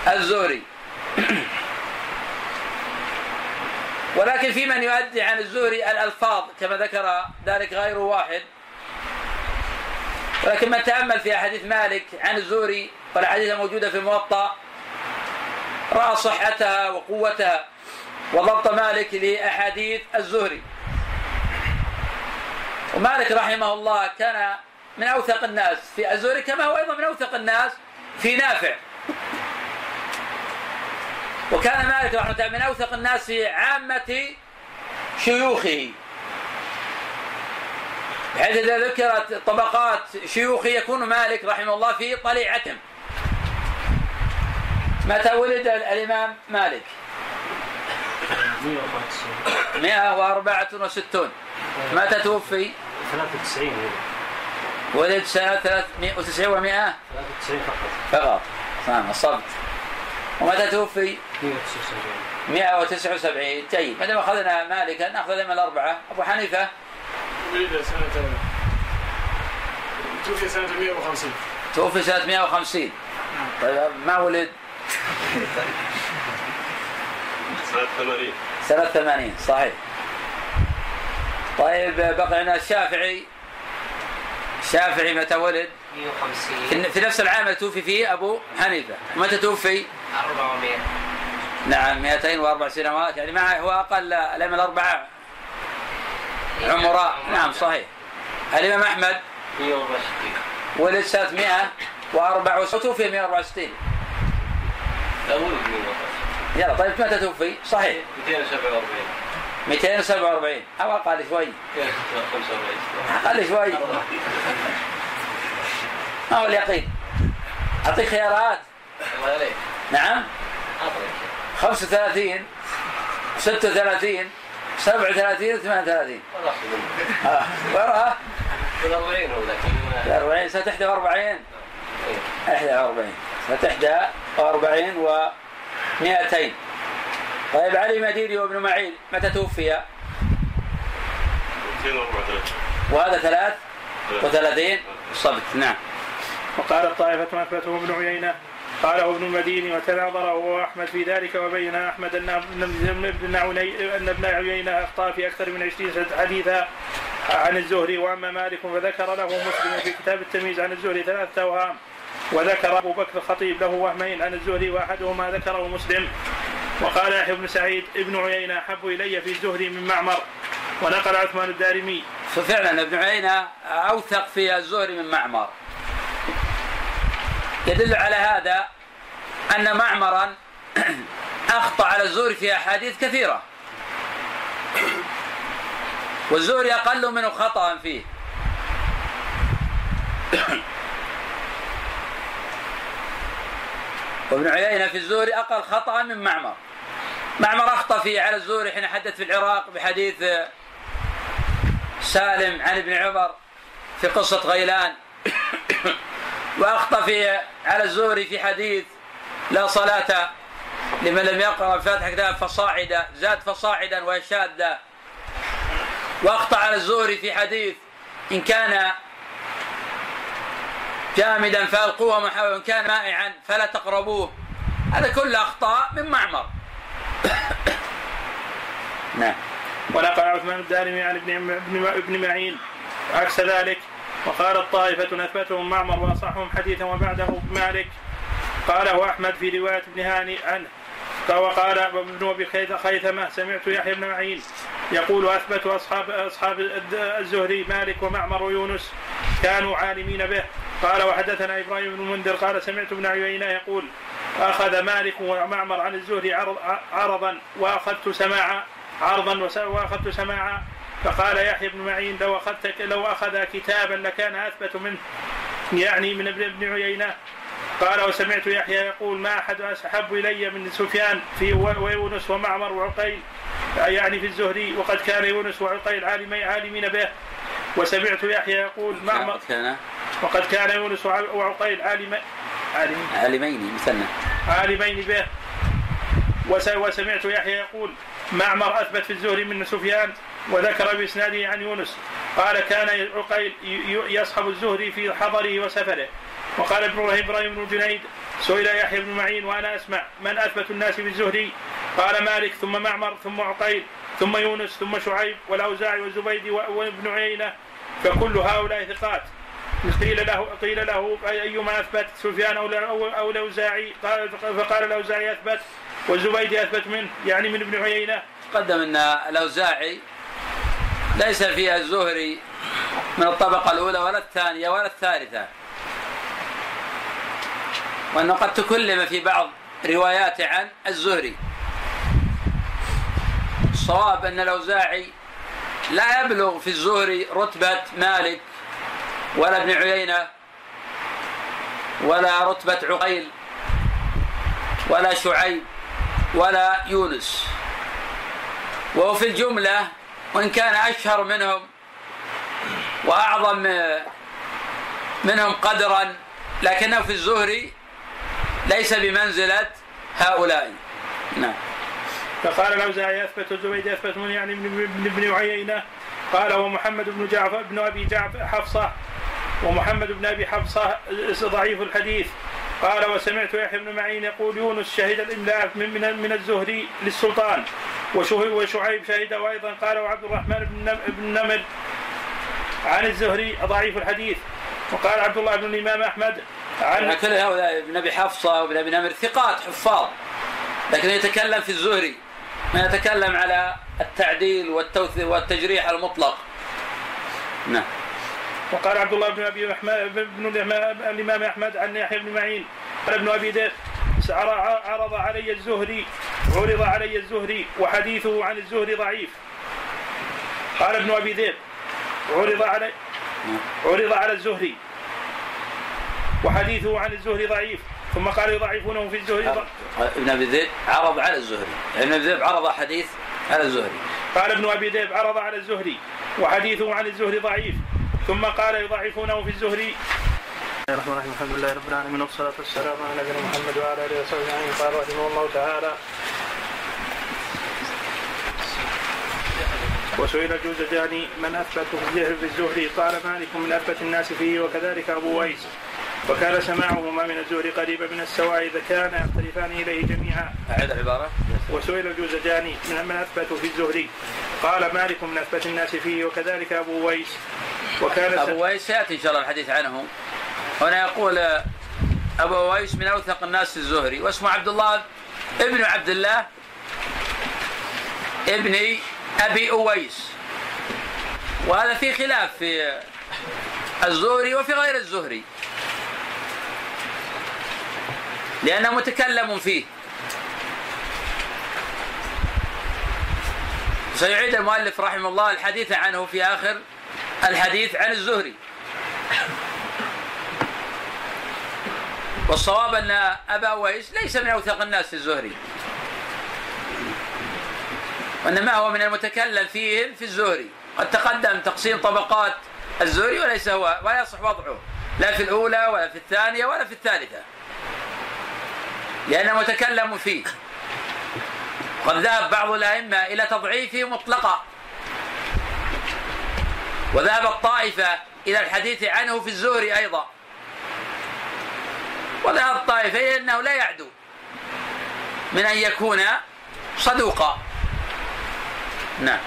الزهري. 0.07 0.61
ولكن 4.15 4.51
في 4.51 4.65
من 4.65 4.83
يؤدي 4.83 5.21
عن 5.21 5.37
الزهري 5.37 5.91
الألفاظ 5.91 6.43
كما 6.59 6.77
ذكر 6.77 7.25
ذلك 7.45 7.73
غير 7.73 7.97
واحد. 7.97 8.41
ولكن 10.43 10.71
من 10.71 10.83
تأمل 10.83 11.19
في 11.19 11.35
أحاديث 11.35 11.65
مالك 11.65 12.05
عن 12.21 12.35
الزهري 12.35 12.89
والأحاديث 13.15 13.51
الموجودة 13.51 13.89
في 13.89 13.97
الموطأ 13.97 14.55
رأى 15.93 16.15
صحتها 16.15 16.89
وقوتها 16.89 17.65
وضبط 18.33 18.67
مالك 18.67 19.13
لأحاديث 19.13 20.01
الزهري. 20.15 20.61
ومالك 22.93 23.31
رحمه 23.31 23.73
الله 23.73 24.09
كان 24.19 24.55
من 24.97 25.07
أوثق 25.07 25.43
الناس 25.43 25.77
في 25.95 26.13
الزهري 26.13 26.41
كما 26.41 26.63
هو 26.63 26.77
أيضا 26.77 26.95
من 26.95 27.03
أوثق 27.03 27.35
الناس 27.35 27.71
في 28.19 28.35
نافع. 28.35 28.75
وكان 31.51 31.85
مالك 31.85 32.13
رحمة 32.15 32.31
الله 32.31 32.49
من 32.49 32.61
أوثق 32.61 32.93
الناس 32.93 33.25
في 33.25 33.47
عامة 33.47 34.29
شيوخه. 35.23 35.89
بحيث 38.35 38.57
إذا 38.57 38.77
ذكرت 38.77 39.41
طبقات 39.45 40.01
شيوخه 40.25 40.69
يكون 40.69 41.03
مالك 41.03 41.45
رحمه 41.45 41.73
الله 41.73 41.93
في 41.93 42.15
طليعتهم. 42.15 42.77
متى 45.05 45.33
ولد 45.33 45.67
الإمام 45.67 46.35
مالك؟ 46.49 46.83
164 49.81 51.31
متى 51.93 52.19
توفي؟ 52.19 52.71
93 53.11 53.91
ولد 54.93 55.23
سنة 55.23 55.55
390 55.55 56.53
و 56.53 56.59
100 56.59 56.93
93 57.41 57.61
فقط. 57.67 58.21
فقط. 58.21 58.41
نعم 58.87 59.09
أصبت 59.09 59.43
ومتى 60.41 60.67
توفي؟ 60.67 61.17
179 61.43 62.49
179 62.49 63.63
جيد 63.71 63.99
ما 63.99 64.05
دام 64.05 64.17
أخذنا 64.17 64.67
مالكا؟ 64.67 65.09
نأخذ 65.09 65.45
من 65.45 65.51
الأربعة. 65.51 65.97
أبو 66.11 66.23
حنيفة؟ 66.23 66.67
ولد 67.53 67.81
سنة 67.81 68.29
توفي 70.25 70.49
سنة 70.49 70.67
150 70.79 71.33
توفي 71.75 72.03
سنة 72.03 72.25
150 72.25 72.91
طيب 73.61 73.91
ما 74.05 74.17
ولد؟ 74.17 74.49
سنة 77.71 77.85
80 77.97 78.33
سنة 78.67 78.85
80 78.85 79.35
صحيح. 79.47 79.73
طيب 81.57 81.95
بقي 81.97 82.37
عندنا 82.37 82.55
الشافعي. 82.55 83.23
الشافعي 84.63 85.13
متى 85.13 85.35
ولد؟ 85.35 85.69
150 85.97 86.91
في 86.91 86.99
نفس 87.01 87.21
العام 87.21 87.41
اللي 87.45 87.55
توفي 87.55 87.81
فيه 87.81 88.13
أبو 88.13 88.39
حنيفة، 88.59 88.95
متى 89.15 89.37
توفي؟ 89.37 89.85
400 90.39 90.69
نعم 91.67 92.01
204 92.01 92.69
سنوات 92.69 93.17
يعني 93.17 93.31
معه 93.31 93.59
هو 93.59 93.71
أقل 93.71 94.13
الائمه 94.13 94.55
الأربعة. 94.55 95.07
عمراء 96.63 97.15
نعم 97.31 97.51
صحيح. 97.51 97.85
الإمام 98.53 98.81
أحمد. 98.81 99.19
164 99.59 99.99
ولد 100.77 101.01
سنه 101.01 101.31
104 102.13 102.59
وتوفي 102.59 103.09
164 103.09 103.69
لا 105.29 105.35
ولد 105.35 105.43
164 105.43 106.13
يلا 106.55 106.73
طيب 106.73 106.91
متى 107.01 107.17
توفي؟ 107.19 107.55
صحيح. 107.65 108.03
247 108.27 108.83
247 109.67 110.61
أو 110.81 110.91
أقل 110.91 111.25
شوي. 111.29 111.47
245 111.75 113.25
أقل 113.25 113.47
شوي. 113.47 113.73
ما 116.31 116.37
هو 116.37 116.45
اليقين؟ 116.45 116.89
أعطيك 117.85 118.09
خيارات. 118.09 118.59
الله 119.19 119.33
عليك. 119.33 119.53
نعم. 119.91 120.23
أعطيك. 120.81 121.22
35 121.63 122.45
36 123.39 124.29
37 124.77 125.59
38 125.59 126.21
ما 126.33 126.45
راح 126.45 126.55
تقول 126.55 126.79
آه. 127.25 127.45
وراها؟ 127.73 128.17
من 128.85 128.93
40 128.93 129.31
هو 129.31 129.41
لكن 129.41 130.11
40 130.11 130.49
سنة 130.49 130.89
41 130.89 131.39
41 132.47 133.13
سنة 133.61 134.09
41 134.37 134.97
و 134.97 135.29
200 136.01 136.51
طيب 137.53 137.75
علي 137.75 137.99
مديني 137.99 138.37
وابن 138.37 138.57
معين 138.57 138.93
متى 139.13 139.29
توفي؟ 139.29 139.79
234 141.83 142.41
وهذا 142.91 143.17
ثلاث 143.17 143.53
وثلاثين 144.23 144.79
صبت 145.13 145.55
نعم. 145.55 145.75
وقالت 146.57 146.97
طائفة 146.97 147.43
أثبته 147.43 147.77
ابن 147.77 148.05
عيينة 148.05 148.35
قاله 148.83 149.15
ابن 149.15 149.23
المديني 149.23 149.75
وتناظر 149.75 150.19
هو 150.19 150.63
أحمد 150.63 150.85
في 150.85 151.03
ذلك 151.03 151.35
وبين 151.35 151.75
أحمد 151.75 152.15
أن 152.15 152.29
ابن 152.29 153.35
أن 153.95 154.09
ابن 154.09 154.25
عيينة 154.25 154.71
أخطأ 154.71 155.11
في 155.11 155.27
أكثر 155.27 155.49
من 155.49 155.63
20 155.63 156.05
حديثا 156.17 156.67
عن 157.29 157.57
الزهري 157.57 157.97
وأما 157.97 158.31
مالك 158.31 158.59
فذكر 158.59 159.15
له 159.15 159.25
مسلم 159.25 159.79
في 159.83 159.91
كتاب 159.91 160.21
التمييز 160.21 160.59
عن 160.59 160.71
الزهري 160.71 161.03
ثلاثة 161.03 161.41
أوهام 161.41 161.75
وذكر 162.31 162.77
أبو 162.77 162.91
بكر 162.93 163.17
الخطيب 163.17 163.61
له 163.61 163.67
وهمين 163.67 164.21
عن 164.21 164.33
الزهري 164.33 164.69
وأحدهما 164.69 165.31
ذكره 165.31 165.67
مسلم 165.67 166.07
وقال 166.81 167.13
يحيى 167.13 167.35
بن 167.35 167.47
سعيد 167.47 167.83
ابن 167.95 168.15
عيينة 168.15 168.57
أحب 168.57 168.87
إلي 168.87 169.21
في 169.21 169.29
الزهري 169.31 169.69
من 169.69 169.87
معمر 169.87 170.17
ونقل 170.81 171.15
عثمان 171.15 171.49
الدارمي. 171.49 172.03
ففعلا 172.35 172.81
ابن 172.81 172.97
عيينة 172.97 173.47
أوثق 173.65 174.27
في 174.27 174.57
الزهري 174.57 174.93
من 174.97 175.09
معمر. 175.09 175.49
يدل 177.67 177.95
على 177.95 178.15
هذا 178.15 178.67
أن 179.55 179.77
معمرا 179.77 180.35
أخطأ 181.49 181.85
على 181.85 182.03
الزهري 182.03 182.35
في 182.35 182.53
أحاديث 182.53 182.99
كثيرة. 183.01 183.41
والزهري 186.31 186.73
أقل 186.73 187.11
منه 187.11 187.29
خطأ 187.29 187.77
فيه. 187.77 188.01
وابن 194.31 194.47
عيينة 194.47 194.87
في 194.87 194.97
الزهري 194.97 195.35
أقل 195.35 195.63
خطأ 195.63 196.03
من 196.03 196.23
معمر. 196.23 196.55
معمر 197.39 197.67
أخطأ 197.67 197.99
في 197.99 198.19
على 198.19 198.35
الزهري 198.35 198.71
حين 198.71 198.87
حدث 198.87 199.15
في 199.15 199.23
العراق 199.23 199.69
بحديث 199.69 200.23
سالم 202.01 202.61
عن 202.61 202.77
ابن 202.77 202.93
عمر 202.93 203.35
في 204.01 204.07
قصة 204.07 204.37
غيلان. 204.37 204.93
وأخطأ 206.57 207.01
في 207.01 207.39
على 207.65 207.83
الزهري 207.83 208.25
في 208.25 208.39
حديث 208.39 208.83
لا 209.51 209.67
صلاة 209.67 210.29
لمن 211.01 211.21
لم 211.21 211.39
يقرأ 211.39 211.77
بفاتحة 211.77 212.11
كتاب 212.11 212.35
فصاعدا 212.35 213.07
زاد 213.15 213.39
فصاعدا 213.39 214.03
وشادا 214.03 214.79
وأخطأ 216.23 216.57
على 216.57 216.75
الزهري 216.75 217.17
في 217.17 217.33
حديث 217.33 217.75
إن 218.31 218.41
كان 218.41 218.91
جامدا 221.17 221.65
فألقوه 221.65 222.43
وإن 222.43 222.61
كان 222.61 222.87
مائعا 222.87 223.33
فلا 223.47 223.65
تقربوه. 223.65 224.33
هذا 224.93 225.13
كله 225.13 225.41
أخطاء 225.41 225.89
من 225.95 226.09
معمر. 226.11 226.45
نعم. 229.19 229.35
ونقل 229.93 230.21
عثمان 230.21 230.59
الدارمي 230.59 231.01
عن 231.01 231.15
ابن 231.15 231.87
ابن 231.87 232.21
معين. 232.27 232.57
عكس 233.15 233.39
ذلك 233.39 233.77
وقالت 234.25 234.71
طائفة 234.71 235.25
أثبتهم 235.25 235.69
معمر 235.69 235.99
وأصحهم 235.99 236.49
حديثا 236.57 236.85
وبعده 236.85 237.27
مالك. 237.51 237.87
قاله 238.67 239.09
أحمد 239.09 239.33
في 239.33 239.57
رواية 239.59 239.83
ابن 239.93 240.01
هاني 240.01 240.37
عنه. 240.45 240.67
وقال 241.29 241.79
ابن 241.79 242.29
أبي 242.29 242.45
خيثمة 242.83 243.29
سمعت 243.29 243.67
يحيى 243.67 243.93
بن 243.95 244.07
معين 244.07 244.41
يقول 244.91 245.29
أثبت 245.29 245.65
اصحاب 245.65 246.09
أصحاب 246.09 246.59
الزهري 246.93 247.65
مالك 247.69 248.03
ومعمر 248.03 248.43
ويونس 248.43 248.93
كانوا 249.43 249.77
عالمين 249.77 250.25
به. 250.25 250.43
قال 250.83 251.03
وحدثنا 251.03 251.59
إبراهيم 251.59 251.95
بن 251.95 252.01
المنذر 252.01 252.35
قال 252.35 252.63
سمعت 252.63 252.91
ابن 252.91 253.05
عيينة 253.05 253.45
يقول 253.45 253.83
أخذ 254.39 254.81
مالك 254.81 255.13
ومعمر 255.21 255.79
عن 255.79 255.95
الزهري 255.95 256.33
عرضا 256.93 257.37
وأخذت 257.59 258.09
سماعا 258.09 258.63
عرضا 259.01 259.49
وأخذت 259.65 260.09
سماعا 260.09 260.63
فقال 261.03 261.37
يحيى 261.37 261.69
بن 261.69 261.79
معين 261.79 262.17
لو 262.21 262.37
أخذت 262.37 262.81
لو 262.81 263.03
أخذ 263.03 263.43
كتابا 263.43 263.93
لكان 263.93 264.35
أثبت 264.35 264.75
منه 264.75 264.97
يعني 265.73 266.13
من 266.13 266.27
ابن 266.27 266.73
عيينة. 266.73 267.13
قال 267.81 268.01
وسمعت 268.01 268.47
يحيى 268.47 268.75
يقول 268.75 269.17
ما 269.17 269.37
أحد 269.39 269.61
أحب 269.61 270.13
إلي 270.13 270.49
من 270.49 270.71
سفيان 270.71 271.19
في 271.39 271.53
ويونس 271.53 272.29
ومعمر 272.29 272.71
وعقيل 272.71 273.19
يعني 273.77 274.19
في 274.19 274.25
الزهري 274.25 274.77
وقد 274.77 274.97
كان 274.97 275.25
يونس 275.25 275.61
وعقيل 275.61 276.05
عالمين 276.05 276.43
عالمين 276.43 276.87
به. 276.87 277.07
وسمعت 277.77 278.23
يحيى 278.23 278.55
يقول 278.55 278.95
معمر 279.03 279.39
كان. 279.47 279.75
وقد 280.21 280.43
كان 280.51 280.69
يونس 280.69 281.05
وعقيل 281.05 281.81
عالمين. 281.81 282.19
عالمين 283.15 283.73
مثنى 283.75 284.05
عالمين 284.47 285.01
به. 285.01 285.25
وسمعت 286.49 287.25
يحيى 287.25 287.53
يقول 287.53 287.91
معمر 288.31 288.81
أثبت 288.81 289.03
في 289.03 289.13
الزهري 289.13 289.43
من 289.43 289.65
سفيان 289.65 290.13
وذكر 290.51 290.95
بإسناده 290.95 291.47
عن 291.47 291.61
يونس. 291.61 291.97
قال 292.37 292.59
كان 292.59 293.09
عقيل 293.15 293.53
يصحب 294.09 294.47
الزهري 294.47 294.91
في 294.91 295.13
حضره 295.13 295.59
وسفره. 295.59 296.07
وقال 296.57 296.83
إبراهيم 297.19 297.55
بن 297.55 297.67
جنيد 297.77 298.01
سئل 298.41 298.65
يحيى 298.65 298.99
بن 298.99 299.11
معين 299.11 299.45
وأنا 299.45 299.75
أسمع. 299.75 300.03
من 300.21 300.37
أثبت 300.37 300.71
الناس 300.71 300.99
بالزهري؟ 300.99 301.51
قال 301.97 302.23
مالك 302.23 302.53
ثم 302.53 302.81
معمر 302.81 303.17
ثم 303.23 303.41
عقيل 303.41 303.83
ثم 304.19 304.37
يونس 304.37 304.77
ثم 304.79 304.99
شعيب 304.99 305.35
والأوزاعي 305.49 306.01
والزبيدي 306.01 306.51
وابن 306.51 307.07
عيينة. 307.07 307.53
فكل 308.03 308.37
هؤلاء 308.37 308.83
ثقات. 308.83 309.23
قيل 310.01 310.27
له 310.27 310.47
قيل 310.61 310.87
له 310.87 311.17
أيما 311.29 311.79
أثبت؟ 311.79 312.07
سفيان 312.15 312.57
أو 312.57 312.67
أو 313.07 313.31
الأوزاعي؟ 313.31 313.93
قال 314.03 314.29
فقال 314.29 314.83
الأوزاعي 314.83 315.31
أثبت 315.31 315.59
والزبيدي 316.07 316.63
أثبت 316.63 316.87
منه 316.87 317.07
يعني 317.25 317.49
من 317.49 317.61
ابن 317.61 317.83
عيينة. 317.83 318.21
قدم 318.53 318.81
أن 318.81 318.95
الأوزاعي 319.29 319.99
ليس 321.17 321.43
فيها 321.43 321.77
الزهري 321.77 322.39
من 323.17 323.27
الطبقة 323.27 323.71
الأولى 323.71 323.99
ولا 323.99 324.17
الثانية 324.17 324.69
ولا 324.69 324.85
الثالثة. 324.85 325.47
وأنه 328.13 328.33
قد 328.33 328.53
تكلم 328.53 329.05
في 329.05 329.19
بعض 329.19 329.49
رواياته 329.85 330.47
عن 330.47 330.69
الزهري 330.87 331.35
الصواب 333.73 334.25
أن 334.25 334.39
الأوزاعي 334.39 335.07
لا 335.91 336.21
يبلغ 336.21 336.59
في 336.59 336.67
الزهري 336.67 337.27
رتبة 337.35 337.81
مالك 337.97 338.39
ولا 339.37 339.63
ابن 339.63 339.71
عيينة 339.71 340.27
ولا 342.03 342.51
رتبة 342.51 342.79
عقيل 342.83 343.27
ولا 344.89 345.13
شعيب 345.13 345.63
ولا 346.35 346.83
يونس. 346.87 347.47
وهو 348.95 349.13
في 349.13 349.27
الجملة 349.27 349.87
وإن 350.33 350.49
كان 350.49 350.75
أشهر 350.75 351.23
منهم 351.23 351.61
وأعظم 353.05 353.59
منهم 355.23 355.51
قدرا 355.53 356.15
لكنه 356.63 357.01
في 357.01 357.11
الزهري 357.11 357.73
ليس 358.67 358.93
بمنزلة 358.93 359.67
هؤلاء. 360.17 360.71
نعم. 361.37 361.53
فقال 362.43 362.73
الأوزاعي 362.73 363.23
أثبت 363.23 363.51
الزبيد 363.51 363.87
أثبت 363.87 364.17
من 364.17 364.31
يعني 364.31 364.55
من 364.55 365.05
ابن 365.05 365.33
عيينة. 365.33 365.83
قال 366.33 366.53
ومحمد 366.53 367.05
بن 367.09 367.27
جعفر 367.27 367.59
ابن 367.59 367.79
أبي 367.79 368.05
جعفر 368.05 368.47
حفصة. 368.47 368.91
ومحمد 369.63 370.11
بن 370.11 370.25
أبي 370.25 370.47
حفصة 370.47 370.97
ضعيف 371.43 371.81
الحديث. 371.81 372.27
قال 372.83 373.09
وسمعت 373.09 373.53
يحيى 373.53 373.79
بن 373.79 373.95
معين 373.95 374.23
يقول 374.23 374.57
يونس 374.57 374.95
شهد 374.95 375.19
الإملاء 375.19 375.69
من 375.75 375.89
من, 375.89 376.17
من 376.17 376.31
الزهري 376.31 376.87
للسلطان. 377.03 377.63
وشعيب 378.15 379.05
شهده 379.07 379.51
أيضا. 379.51 379.73
قال 379.81 379.97
وعبد 379.97 380.23
الرحمن 380.23 380.67
بن 381.07 381.23
نمر 381.23 381.61
عن 382.85 383.05
الزهري 383.05 383.57
ضعيف 383.63 383.97
الحديث. 383.97 384.37
وقال 384.91 385.19
عبد 385.19 385.37
الله 385.37 385.55
بن 385.55 385.65
الإمام 385.65 386.01
أحمد 386.01 386.41
عن 386.81 387.13
كل 387.13 387.27
هؤلاء 387.27 387.77
ابن 387.77 387.97
أبي 387.97 388.11
حفصة 388.11 388.63
وابن 388.63 388.77
أبي 388.77 388.89
نمر 388.89 389.09
ثقات 389.09 389.59
حفاظ. 389.59 390.07
لكن 390.93 391.09
يتكلم 391.09 391.61
في 391.61 391.69
الزهري. 391.69 392.15
ما 392.73 392.85
يتكلم 392.85 393.35
على 393.35 393.75
التعديل 394.01 394.69
والتجريح 395.17 395.89
المطلق. 395.89 396.37
نعم. 397.67 397.83
وقال 398.71 398.97
عبد 398.97 399.13
الله 399.13 399.29
بن 399.29 399.43
أبي 399.43 399.65
بن 400.37 400.45
الإمام 401.09 401.43
أحمد 401.43 401.77
عن 401.77 401.95
يحيى 401.95 402.19
بن 402.19 402.33
معين 402.33 402.65
قال 403.05 403.15
ابن 403.15 403.29
أبي 403.29 403.51
ذئب 403.51 403.71
عرض 404.85 405.13
علي 405.13 405.51
الزهري 405.51 406.05
عرض 406.55 406.81
علي 406.81 407.17
الزهري 407.17 407.65
وحديثه 407.79 408.45
عن 408.45 408.57
الزهري 408.57 408.95
ضعيف. 408.95 409.29
قال 410.79 410.95
ابن 410.95 411.11
أبي 411.11 411.33
ذئب 411.33 411.55
عرض 412.35 412.61
علي. 412.61 412.91
عرض 413.85 414.13
على 414.13 414.33
الزهري 414.33 414.75
وحديثه 416.43 416.99
عن 416.99 417.11
الزهري 417.11 417.45
ضعيف. 417.45 417.79
ثم 418.13 418.27
قال 418.27 418.53
يضعفونه 418.53 419.09
في 419.09 419.17
الزهري 419.17 419.47
ابن 419.99 420.29
أبي 420.29 420.45
ذئب 420.45 420.69
عرض 420.87 421.19
على 421.19 421.35
الزهري. 421.35 421.73
ابن 421.97 422.13
أبي 422.13 422.25
ذئب 422.25 422.43
عرض 422.43 422.67
حديث 422.67 423.05
على 423.51 423.63
الزهري. 423.63 423.99
قال 424.35 424.51
ابن 424.51 424.69
أبي 424.69 424.89
ذئب 424.89 425.13
عرض 425.13 425.37
على 425.37 425.57
الزهري 425.57 425.97
وحديثه 426.39 426.95
عن 426.95 427.05
الزهري 427.05 427.39
ضعيف. 427.39 427.75
ثم 428.27 428.45
قال 428.45 428.75
يضعفونه 428.75 429.43
في 429.43 429.49
الزهري. 429.49 429.95
الرحمن 430.89 431.13
الرحيم. 431.13 431.31
الحمد 431.31 431.57
لله 431.57 431.73
رب 431.73 431.87
العالمين 431.87 432.21
والصلاة 432.21 432.53
والسلام 432.59 432.97
على 433.03 433.21
نبينا 433.21 433.39
محمد 433.39 433.77
وعلى 433.77 434.05
آله 434.05 434.21
وصحبه 434.21 434.43
أجمعين. 434.43 434.73
قال 434.79 434.93
رحمه 435.01 435.27
الله 435.27 435.49
تعالى 435.53 435.91
وسئل 440.19 440.53
الجوزجاني 440.53 441.27
من 441.43 441.55
أثبت 441.55 441.87
في 442.13 442.45
الزهري 442.45 442.87
قال 442.87 443.13
مالك 443.25 443.55
من 443.55 443.71
أثبت 443.71 444.01
الناس 444.01 444.33
فيه. 444.33 444.59
وكذلك 444.59 445.09
أبو 445.09 445.39
ويس. 445.39 445.67
وكان 446.29 446.61
سماعهما 446.61 447.23
من 447.27 447.37
الزهري 447.37 447.69
قريبا 447.69 448.07
من 448.07 448.19
السواء 448.19 448.61
إذا 448.67 448.81
كان 448.89 449.11
يختلفان 449.25 449.71
إليه 449.71 450.05
جميعا. 450.05 450.53
أعد 450.69 450.91
العبارة. 450.91 451.29
وسئل 451.69 452.07
الجوزجاني 452.07 452.75
من 452.89 453.05
من 453.05 453.15
أثبت 453.15 453.59
في 453.59 453.67
الزهري 453.67 454.09
قال 454.63 454.93
مالك 454.93 455.23
من 455.23 455.37
أثبت 455.37 455.65
الناس 455.65 455.95
فيه. 455.95 456.25
وكذلك 456.25 456.73
أبو 456.73 457.07
ويس. 457.07 457.37
وكان 458.01 458.39
أبو 458.39 458.63
ويس 458.63 458.87
سيأتي 458.87 459.15
إن 459.15 459.19
شاء 459.19 459.31
الله 459.31 459.41
الحديث 459.43 459.69
عنه. 459.69 460.05
هنا 460.81 461.01
يقول 461.01 461.61
أبو 462.39 462.55
ويس 462.55 462.95
من 462.95 463.07
أوثق 463.07 463.43
الناس 463.43 463.71
في 463.71 463.77
الزهري 463.77 464.21
واسمه 464.21 464.49
عبد 464.49 464.67
الله 464.67 465.03
ابن 465.59 465.83
عبد 465.83 466.09
الله 466.09 466.45
ابن 468.47 468.97
أبي 469.39 469.71
أويس. 469.71 470.27
وهذا 471.67 471.93
في 471.93 472.13
خلاف 472.13 472.49
في 472.59 473.01
الزهري 474.03 474.55
وفي 474.55 474.73
غير 474.73 474.95
الزهري. 474.95 475.43
لأنه 478.63 478.91
متكلم 478.91 479.59
فيه. 479.59 479.83
سيعيد 484.15 484.55
المؤلف 484.55 484.99
رحمه 484.99 485.29
الله 485.29 485.51
الحديث 485.51 485.91
عنه 485.91 486.25
في 486.25 486.43
آخر 486.43 486.81
الحديث 487.49 487.95
عن 487.95 488.11
الزهري. 488.11 488.53
والصواب 492.49 492.95
أن 492.95 493.35
أبا 493.49 493.73
ويس 493.73 494.13
ليس 494.13 494.35
من 494.35 494.47
أوثق 494.49 494.81
الناس 494.81 495.07
في 495.07 495.13
الزهري. 495.13 495.51
وإنما 498.45 498.73
هو 498.73 498.89
من 498.89 499.01
المتكلم 499.01 499.67
فيهم 499.67 500.15
في 500.15 500.21
الزهري. 500.25 500.69
قد 500.97 501.11
تقدم 501.11 501.59
تقسيم 501.59 501.97
طبقات 501.97 502.55
الزهري 503.01 503.39
وليس 503.39 503.69
هو 503.69 503.99
ولا 504.03 504.21
يصح 504.21 504.41
وضعه. 504.41 504.77
لا 505.19 505.31
في 505.31 505.43
الأولى 505.43 505.87
ولا 505.93 506.09
في 506.09 506.15
الثانية 506.15 506.65
ولا 506.65 506.85
في 506.85 506.91
الثالثة. 506.91 507.41
لأنه 509.27 509.59
متكلم 509.59 510.17
فيه. 510.17 510.43
قد 512.05 512.17
ذهب 512.17 512.49
بعض 512.49 512.71
الأئمة 512.71 513.17
إلى 513.17 513.45
تضعيفه 513.45 514.03
مطلقا. 514.03 514.63
وذهبت 517.13 517.63
طائفة 517.63 518.19
إلى 518.47 518.59
الحديث 518.59 519.03
عنه 519.03 519.39
في 519.39 519.47
الزهري 519.47 519.97
أيضا. 519.97 520.29
وذهبت 522.43 522.87
طائفة 522.87 523.19
إلى 523.19 523.37
أنه 523.37 523.61
لا 523.61 523.73
يعدو 523.73 524.07
من 525.53 525.65
أن 525.65 525.77
يكون 525.77 526.21
صدوقا. 526.97 527.57
نعم. 529.21 529.39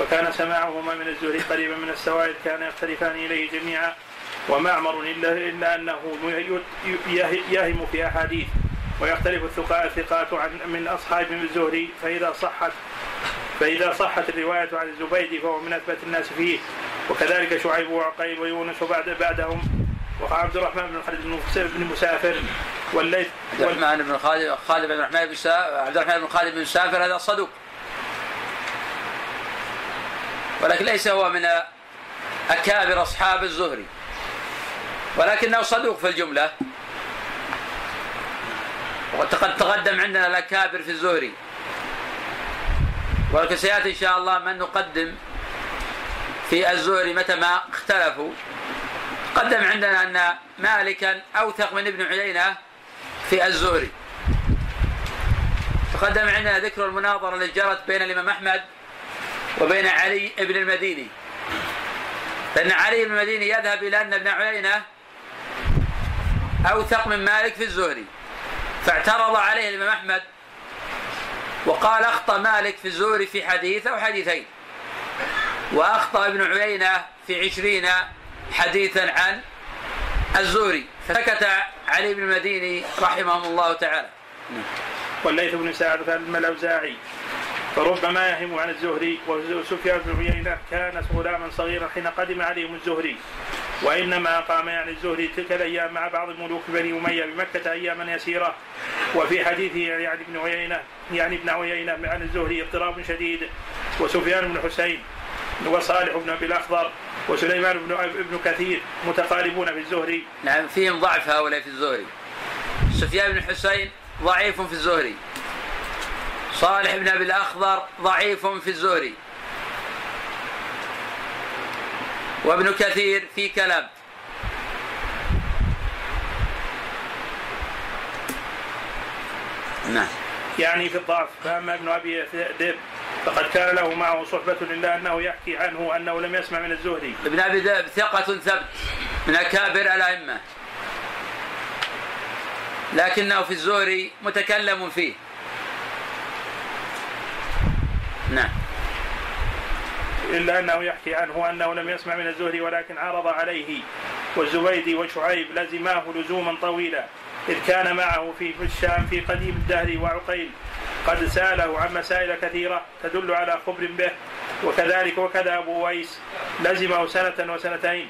وكان 0.00 0.32
سماعهما 0.32 0.94
من 0.94 1.08
الزهري 1.08 1.38
قريبا 1.38 1.76
من 1.76 1.88
السوائل 1.88 2.34
كان 2.44 2.62
يختلفان 2.62 3.10
إليه 3.10 3.50
جميعا. 3.50 3.94
ومعمر 4.48 5.00
إلا 5.00 5.32
إلا 5.32 5.74
أنه 5.74 5.98
يهم 7.50 7.86
في 7.92 8.06
أحاديث. 8.06 8.48
ويختلف 9.00 9.58
الثقات 9.58 10.32
عن 10.32 10.60
من 10.66 10.88
أصحاب 10.88 11.32
الزهري. 11.32 11.88
فإذا 12.02 12.32
صحت 12.32 12.72
فإذا 13.60 13.92
صحت 13.98 14.28
الرواية 14.28 14.68
عن 14.72 14.88
الزبيدي 14.88 15.38
فهو 15.38 15.60
من 15.60 15.72
أثبت 15.72 15.98
الناس 16.02 16.26
فيه. 16.36 16.58
وكذلك 17.10 17.62
شعيب 17.62 17.90
وعقيل 17.90 18.40
ويونس 18.40 18.82
وبعد 18.82 19.16
بعدهم 19.20 19.62
وعبد 20.20 20.56
الرحمن 20.56 20.86
بن 20.86 21.02
خالد 21.06 21.20
بن 21.76 21.84
مسافر 21.84 22.36
والليث 22.92 23.28
عبد 23.52 23.62
الرحمن 23.62 24.04
بن 24.04 24.18
خالد 24.18 24.58
خالد 24.68 24.86
بن 24.86 24.92
الرحمن 24.92 25.26
بن 25.26 25.50
عبد 25.50 25.96
الرحمن 25.96 26.20
بن 26.20 26.28
خالد 26.28 26.54
بن 26.54 26.60
مسافر 26.60 27.04
هذا 27.04 27.18
صدوق. 27.18 27.48
ولكن 30.62 30.84
ليس 30.84 31.08
هو 31.08 31.28
من 31.30 31.48
أكابر 32.50 33.02
أصحاب 33.02 33.44
الزهري. 33.44 33.86
ولكنه 35.16 35.62
صدوق 35.62 35.98
في 35.98 36.08
الجملة. 36.08 36.50
وقد 39.18 39.56
تقدم 39.56 40.00
عندنا 40.00 40.26
الأكابر 40.26 40.82
في 40.82 40.90
الزهري. 40.90 41.32
ولكن 43.32 43.56
سيأتي 43.56 43.90
إن 43.90 43.94
شاء 43.94 44.18
الله 44.18 44.38
من 44.38 44.58
نقدم 44.58 45.14
في 46.50 46.70
الزهري 46.72 47.14
متى 47.14 47.36
ما 47.36 47.60
اختلفوا. 47.72 48.30
قدم 49.34 49.64
عندنا 49.64 50.02
أن 50.02 50.36
مالكا 50.58 51.22
أوثق 51.36 51.72
من 51.72 51.86
ابن 51.86 52.02
عيينة 52.02 52.56
في 53.30 53.46
الزهري. 53.46 53.90
تقدم 55.94 56.28
عندنا 56.28 56.58
ذكر 56.58 56.86
المناظرة 56.86 57.36
التي 57.36 57.60
جرت 57.60 57.80
بين 57.86 58.02
الإمام 58.02 58.28
أحمد 58.28 58.62
وبين 59.60 59.86
علي 59.86 60.32
بن 60.38 60.56
المديني. 60.56 61.06
فإن 62.54 62.70
علي 62.72 63.04
بن 63.04 63.12
المديني 63.12 63.48
يذهب 63.48 63.82
إلى 63.82 64.00
أن 64.00 64.14
ابن 64.14 64.28
عيينة 64.28 64.82
أوثق 66.72 67.06
من 67.06 67.24
مالك 67.24 67.54
في 67.54 67.64
الزهري. 67.64 68.04
فاعترض 68.86 69.36
عليه 69.36 69.68
الإمام 69.68 69.88
أحمد 69.88 70.22
وقال 71.66 72.04
أخطأ 72.04 72.38
مالك 72.38 72.76
في 72.76 72.88
الزهري 72.88 73.26
في 73.26 73.48
حديث 73.48 73.86
أو 73.86 73.98
حديثين 73.98 74.46
وأخطأ 75.72 76.26
ابن 76.26 76.42
عيينة 76.42 77.04
في 77.26 77.44
عشرين 77.44 77.86
حديثا 78.52 79.00
عن 79.00 79.40
الزهري 80.38 80.84
فسكت 81.08 81.48
علي 81.88 82.14
بن 82.14 82.22
المديني 82.22 82.82
رحمه 83.02 83.46
الله 83.46 83.72
تعالى. 83.72 84.08
والليث 85.24 85.54
بن 85.54 85.72
سعد 85.72 86.08
الأوزاعي 86.08 86.94
فربما 87.76 88.28
يهم 88.28 88.58
عن 88.58 88.70
الزهري 88.70 89.18
وسفيان 89.28 90.00
بن 90.04 90.26
عيينة 90.26 90.58
كان 90.70 91.04
غلاما 91.14 91.50
صغيرا 91.50 91.88
حين 91.94 92.06
قدم 92.06 92.42
عليهم 92.42 92.74
الزهري. 92.74 93.16
وإنما 93.82 94.40
قام 94.40 94.68
يعني 94.68 94.90
الزهري 94.90 95.30
تلك 95.36 95.52
الأيام 95.52 95.94
مع 95.94 96.08
بعض 96.08 96.28
ملوك 96.28 96.62
بني 96.68 96.92
أمية 96.92 97.24
بمكة 97.24 97.72
أياما 97.72 98.14
يسيرة. 98.14 98.54
وفي 99.14 99.44
حديثه 99.44 99.78
يعني 99.78 100.20
ابن 100.28 100.38
عيينة 100.38 100.80
يعني 101.12 101.36
ابن 101.36 101.48
عيينة 101.48 101.92
عن 102.04 102.22
الزهري 102.22 102.62
اضطراب 102.62 103.02
شديد 103.02 103.48
وسفيان 104.00 104.52
بن 104.52 104.60
حسين 104.70 105.02
وصالح 105.66 106.16
بن 106.16 106.30
أبي 106.30 106.46
الأخضر 106.46 106.90
وسليمان 107.28 107.78
بن 107.78 107.92
ابن 107.92 108.38
كثير 108.44 108.82
متقاربون 109.06 109.66
في 109.66 109.78
الزهري. 109.78 110.24
نعم 110.44 110.68
فيهم 110.68 111.00
ضعف 111.00 111.28
هؤلاء 111.28 111.60
في 111.60 111.66
الزهري. 111.66 112.06
سفيان 113.00 113.32
بن 113.32 113.42
حسين 113.42 113.90
ضعيف 114.22 114.60
في 114.60 114.72
الزهري. 114.72 115.14
صالح 116.54 116.96
بن 116.96 117.08
أبي 117.08 117.24
الأخضر 117.24 117.82
ضعيف 118.02 118.46
في 118.46 118.70
الزهري. 118.70 119.14
وابن 122.44 122.72
كثير 122.72 123.28
في 123.34 123.48
كلام. 123.48 123.88
نعم. 129.88 130.19
يعني 130.60 130.88
في 130.88 130.98
الضعف. 130.98 131.28
فاما 131.44 131.74
ابن 131.74 131.88
أبي 131.88 132.22
ذئب. 132.60 132.76
فقد 133.24 133.44
كان 133.54 133.76
له 133.76 133.94
معه 133.94 134.24
صحبة 134.24 134.56
إلا 134.60 134.96
أنه 134.96 135.22
يحكي 135.22 135.56
عنه 135.56 135.96
أنه 135.96 136.20
لم 136.20 136.34
يسمع 136.34 136.58
من 136.58 136.72
الزهري. 136.72 137.14
ابن 137.26 137.40
أبي 137.40 137.60
ذئب 137.60 137.86
ثقة 137.86 138.38
ثبت 138.38 138.64
من 139.26 139.36
أكابر 139.36 139.80
الأئمة. 139.80 140.40
لكنه 142.92 143.42
في 143.42 143.50
الزهري 143.50 144.10
متكلم 144.22 144.90
فيه. 144.90 145.12
نعم. 148.34 148.50
إلا 150.30 150.58
أنه 150.58 150.84
يحكي 150.84 151.14
عنه 151.14 151.50
أنه 151.50 151.74
لم 151.74 151.88
يسمع 151.88 152.14
من 152.14 152.26
الزهري 152.26 152.60
ولكن 152.60 152.98
عرض 152.98 153.26
عليه. 153.26 153.80
والزبيدي 154.36 154.94
وشعيب 154.94 155.58
لزماه 155.58 156.04
لزوما 156.14 156.56
طويلا. 156.62 157.04
إذ 157.48 157.56
كان 157.66 157.96
معه 157.96 158.32
في 158.38 158.52
الشام 158.62 159.06
في 159.10 159.20
قديم 159.20 159.50
الدهر 159.50 159.98
وعقيل. 160.02 160.50
قد 161.06 161.24
سأله 161.24 161.80
عن 161.80 161.94
مسائل 161.94 162.34
كثيرة 162.34 162.82
تدل 163.02 163.34
على 163.34 163.58
خبر 163.66 163.88
به 163.98 164.10
وكذلك 164.64 165.18
وكذا 165.18 165.58
أبو 165.58 165.86
ويس 165.86 166.20
لزمه 166.60 167.06
سنة 167.06 167.52
وسنتين. 167.54 168.06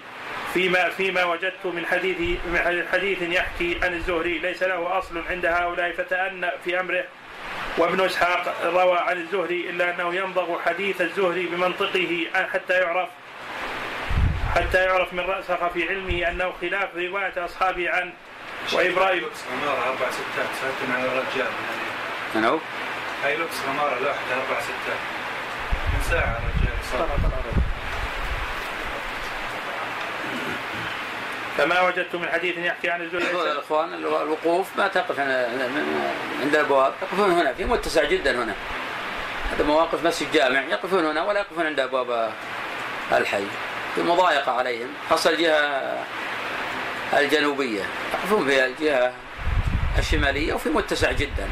فيما 0.54 0.88
فيما 0.88 1.24
وجدت 1.24 1.66
من 1.66 1.86
حديث 1.86 2.18
من 2.46 2.86
حديث 2.92 3.22
يحكي 3.22 3.78
عن 3.82 3.94
الزهري 3.94 4.38
ليس 4.38 4.62
له 4.62 4.98
أصل 4.98 5.22
عند 5.30 5.46
هؤلاء 5.46 5.92
فتأنى 5.92 6.50
في 6.64 6.80
أمره. 6.80 7.04
وابن 7.78 8.04
إسحاق 8.04 8.54
روى 8.64 8.98
عن 8.98 9.16
الزهري 9.16 9.70
إلا 9.70 9.94
أنه 9.94 10.14
ينضغ 10.14 10.60
حديث 10.60 11.00
الزهري 11.00 11.46
بمنطقه 11.46 12.26
حتى 12.52 12.74
يعرف 12.80 13.08
حتى 14.54 14.84
يعرف 14.84 15.12
من 15.12 15.20
رأسخ 15.20 15.68
في 15.68 15.88
علمه 15.88 16.28
أنه 16.28 16.52
خلاف 16.60 16.96
رواية 16.96 17.44
أصحابه 17.44 17.90
عنه 17.90 18.12
وإبراهيم 18.72 19.24
غماره 19.52 19.88
أربع 19.88 20.10
ستات 20.10 20.48
سالتم 20.60 20.92
عن 20.92 21.04
الرجال 21.04 21.52
من 22.34 22.44
هو؟ 22.44 22.58
هايلوكس 23.24 23.54
غماره 23.68 23.94
لوحده 23.94 24.34
أربع 24.34 24.60
ستات. 24.60 25.00
من 25.92 26.02
ساعة 26.10 26.38
الرجال 26.38 26.70
فما 31.58 31.80
وجدت 31.80 32.14
من 32.14 32.28
حديث 32.28 32.58
يحكي 32.58 32.90
عن 32.90 33.02
الزهري 33.02 33.52
الاخوان 33.52 33.94
الوقوف 33.94 34.66
ما 34.76 34.88
تقف 34.88 35.20
عند 35.20 36.54
الابواب 36.54 36.92
يقفون 37.02 37.30
هنا 37.30 37.52
في 37.52 37.64
متسع 37.64 38.04
جدا 38.04 38.44
هنا. 38.44 38.54
هذا 39.52 39.64
مواقف 39.64 40.04
مسجد 40.04 40.32
جامع 40.32 40.60
يقفون 40.60 41.06
هنا 41.06 41.22
ولا 41.22 41.40
يقفون 41.40 41.66
عند 41.66 41.80
أبواب 41.80 42.32
الحي. 43.12 43.44
في 43.94 44.02
مضايقة 44.02 44.52
عليهم. 44.52 44.88
خاصه 45.10 45.30
الجهه 45.30 46.04
الجنوبية. 47.18 47.82
يقفون 48.12 48.48
في 48.48 48.64
الجهة 48.64 49.12
الشمالية 49.98 50.54
وفي 50.54 50.68
متسع 50.68 51.12
جدا. 51.12 51.48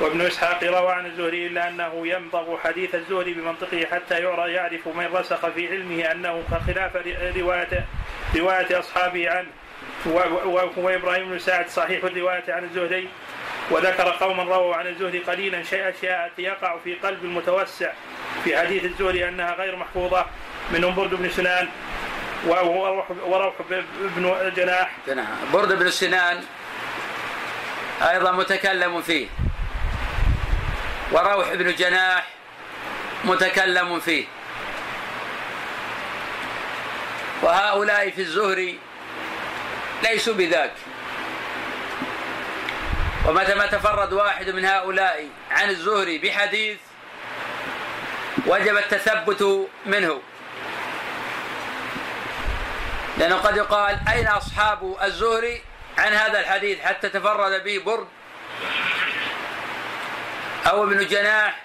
وابن 0.00 0.20
إسحاق 0.20 0.64
روى 0.64 0.92
عن 0.92 1.06
الزهري 1.06 1.46
إلا 1.46 1.68
أنه 1.68 2.06
يمضغ 2.06 2.58
حديث 2.58 2.94
الزهري 2.94 3.34
بمنطقه 3.34 3.86
حتى 3.92 4.18
يعرى 4.20 4.52
يعرف 4.52 4.88
من 4.88 5.08
رسخ 5.14 5.46
في 5.48 5.68
علمه 5.68 6.12
أنه 6.12 6.42
خلاف 6.66 6.96
روايه 7.36 7.86
رواية 8.36 8.78
أصحابه 8.78 9.30
عنه. 9.30 9.48
وابراهيم 10.76 11.30
بن 11.30 11.38
سعد 11.38 11.68
صحيح 11.68 12.04
الرواية 12.04 12.44
عن 12.48 12.64
الزهري. 12.64 13.08
وذكر 13.70 14.10
قوما 14.10 14.42
رووا 14.42 14.74
عن 14.74 14.86
الزهري 14.86 15.18
قليلا 15.18 15.62
شيء 15.62 15.88
اشياء 15.88 16.30
يقع 16.38 16.78
في 16.84 16.94
قلب 16.94 17.24
المتوسع 17.24 17.92
في 18.44 18.58
حديث 18.58 18.84
الزهري 18.84 19.28
أنها 19.28 19.54
غير 19.54 19.76
محفوظة. 19.76 20.26
منهم 20.72 20.94
برد 20.94 21.14
بن 21.14 21.30
سنان 21.30 21.68
وروح 22.46 23.54
بن 24.16 24.52
جناح. 24.56 24.90
جناح. 25.06 25.28
برد 25.52 25.78
بن 25.78 25.90
سنان 25.90 26.44
أيضا 28.02 28.32
متكلم 28.32 29.02
فيه. 29.02 29.26
وروح 31.12 31.54
بن 31.54 31.74
جناح 31.74 32.28
متكلم 33.24 34.00
فيه. 34.00 34.24
وهؤلاء 37.42 38.10
في 38.10 38.20
الزهري 38.20 38.78
ليسوا 40.02 40.34
بذاك. 40.34 40.72
ومتى 43.26 43.54
ما 43.54 43.66
تفرد 43.66 44.12
واحد 44.12 44.50
من 44.50 44.64
هؤلاء 44.64 45.28
عن 45.50 45.68
الزهري 45.70 46.18
بحديث 46.18 46.78
وجب 48.46 48.76
التثبت 48.76 49.68
منه. 49.86 50.20
لأنه 53.22 53.36
قد 53.36 53.56
يقال 53.56 53.98
أين 54.08 54.28
أصحاب 54.28 54.96
الزهري 55.02 55.62
عن 55.98 56.12
هذا 56.12 56.40
الحديث 56.40 56.80
حتى 56.80 57.08
تفرد 57.08 57.64
به 57.64 57.78
برد 57.78 58.06
أو 60.66 60.84
ابن 60.84 61.06
جناح 61.06 61.62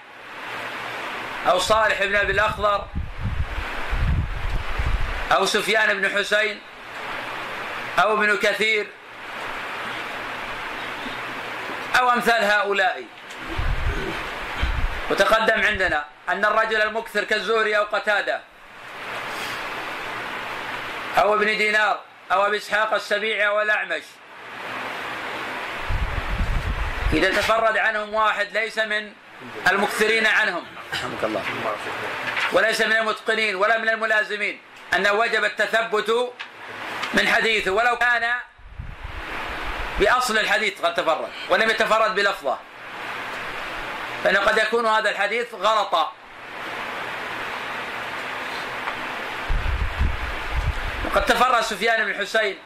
أو 1.50 1.58
صالح 1.58 2.04
بن 2.04 2.16
أبي 2.16 2.32
الأخضر 2.32 2.86
أو 5.32 5.46
سفيان 5.46 6.00
بن 6.00 6.18
حسين 6.18 6.60
أو 7.98 8.12
ابن 8.12 8.36
كثير 8.36 8.86
أو 12.00 12.10
أمثال 12.10 12.44
هؤلاء. 12.44 13.04
وتقدم 15.10 15.60
عندنا 15.60 16.04
أن 16.28 16.44
الرجل 16.44 16.82
المكثر 16.82 17.24
كالزهري 17.24 17.78
أو 17.78 17.84
قتادة 17.84 18.40
أو 21.18 21.34
ابن 21.34 21.46
دينار 21.46 22.00
أو 22.32 22.46
أبي 22.46 22.56
إسحاق 22.56 22.94
السبيعي 22.94 23.46
أو 23.46 23.62
الأعمش. 23.62 24.02
إذا 27.12 27.30
تفرد 27.30 27.76
عنهم 27.76 28.14
واحد 28.14 28.52
ليس 28.52 28.78
من 28.78 29.12
المكثرين 29.70 30.26
عنهم. 30.26 30.64
رحمك 30.92 31.24
الله 31.24 31.42
وليس 32.52 32.80
من 32.80 32.92
المتقنين 32.92 33.56
ولا 33.56 33.78
من 33.78 33.88
الملازمين. 33.88 34.60
أنه 34.94 35.12
وجب 35.12 35.44
التثبت 35.44 36.32
من 37.14 37.28
حديثه. 37.28 37.70
ولو 37.70 37.96
كان 37.96 38.34
بأصل 40.00 40.38
الحديث 40.38 40.80
قد 40.80 40.94
تفرد 40.94 41.28
ولم 41.48 41.70
يتفرد 41.70 42.14
بلفظه. 42.14 42.58
فإنه 44.24 44.40
قد 44.40 44.58
يكون 44.58 44.86
هذا 44.86 45.10
الحديث 45.10 45.54
غلطا. 45.54 46.12
وقد 51.08 51.24
تفرد 51.24 51.60
سفيان 51.60 52.04
بن 52.04 52.20
حسين 52.20 52.58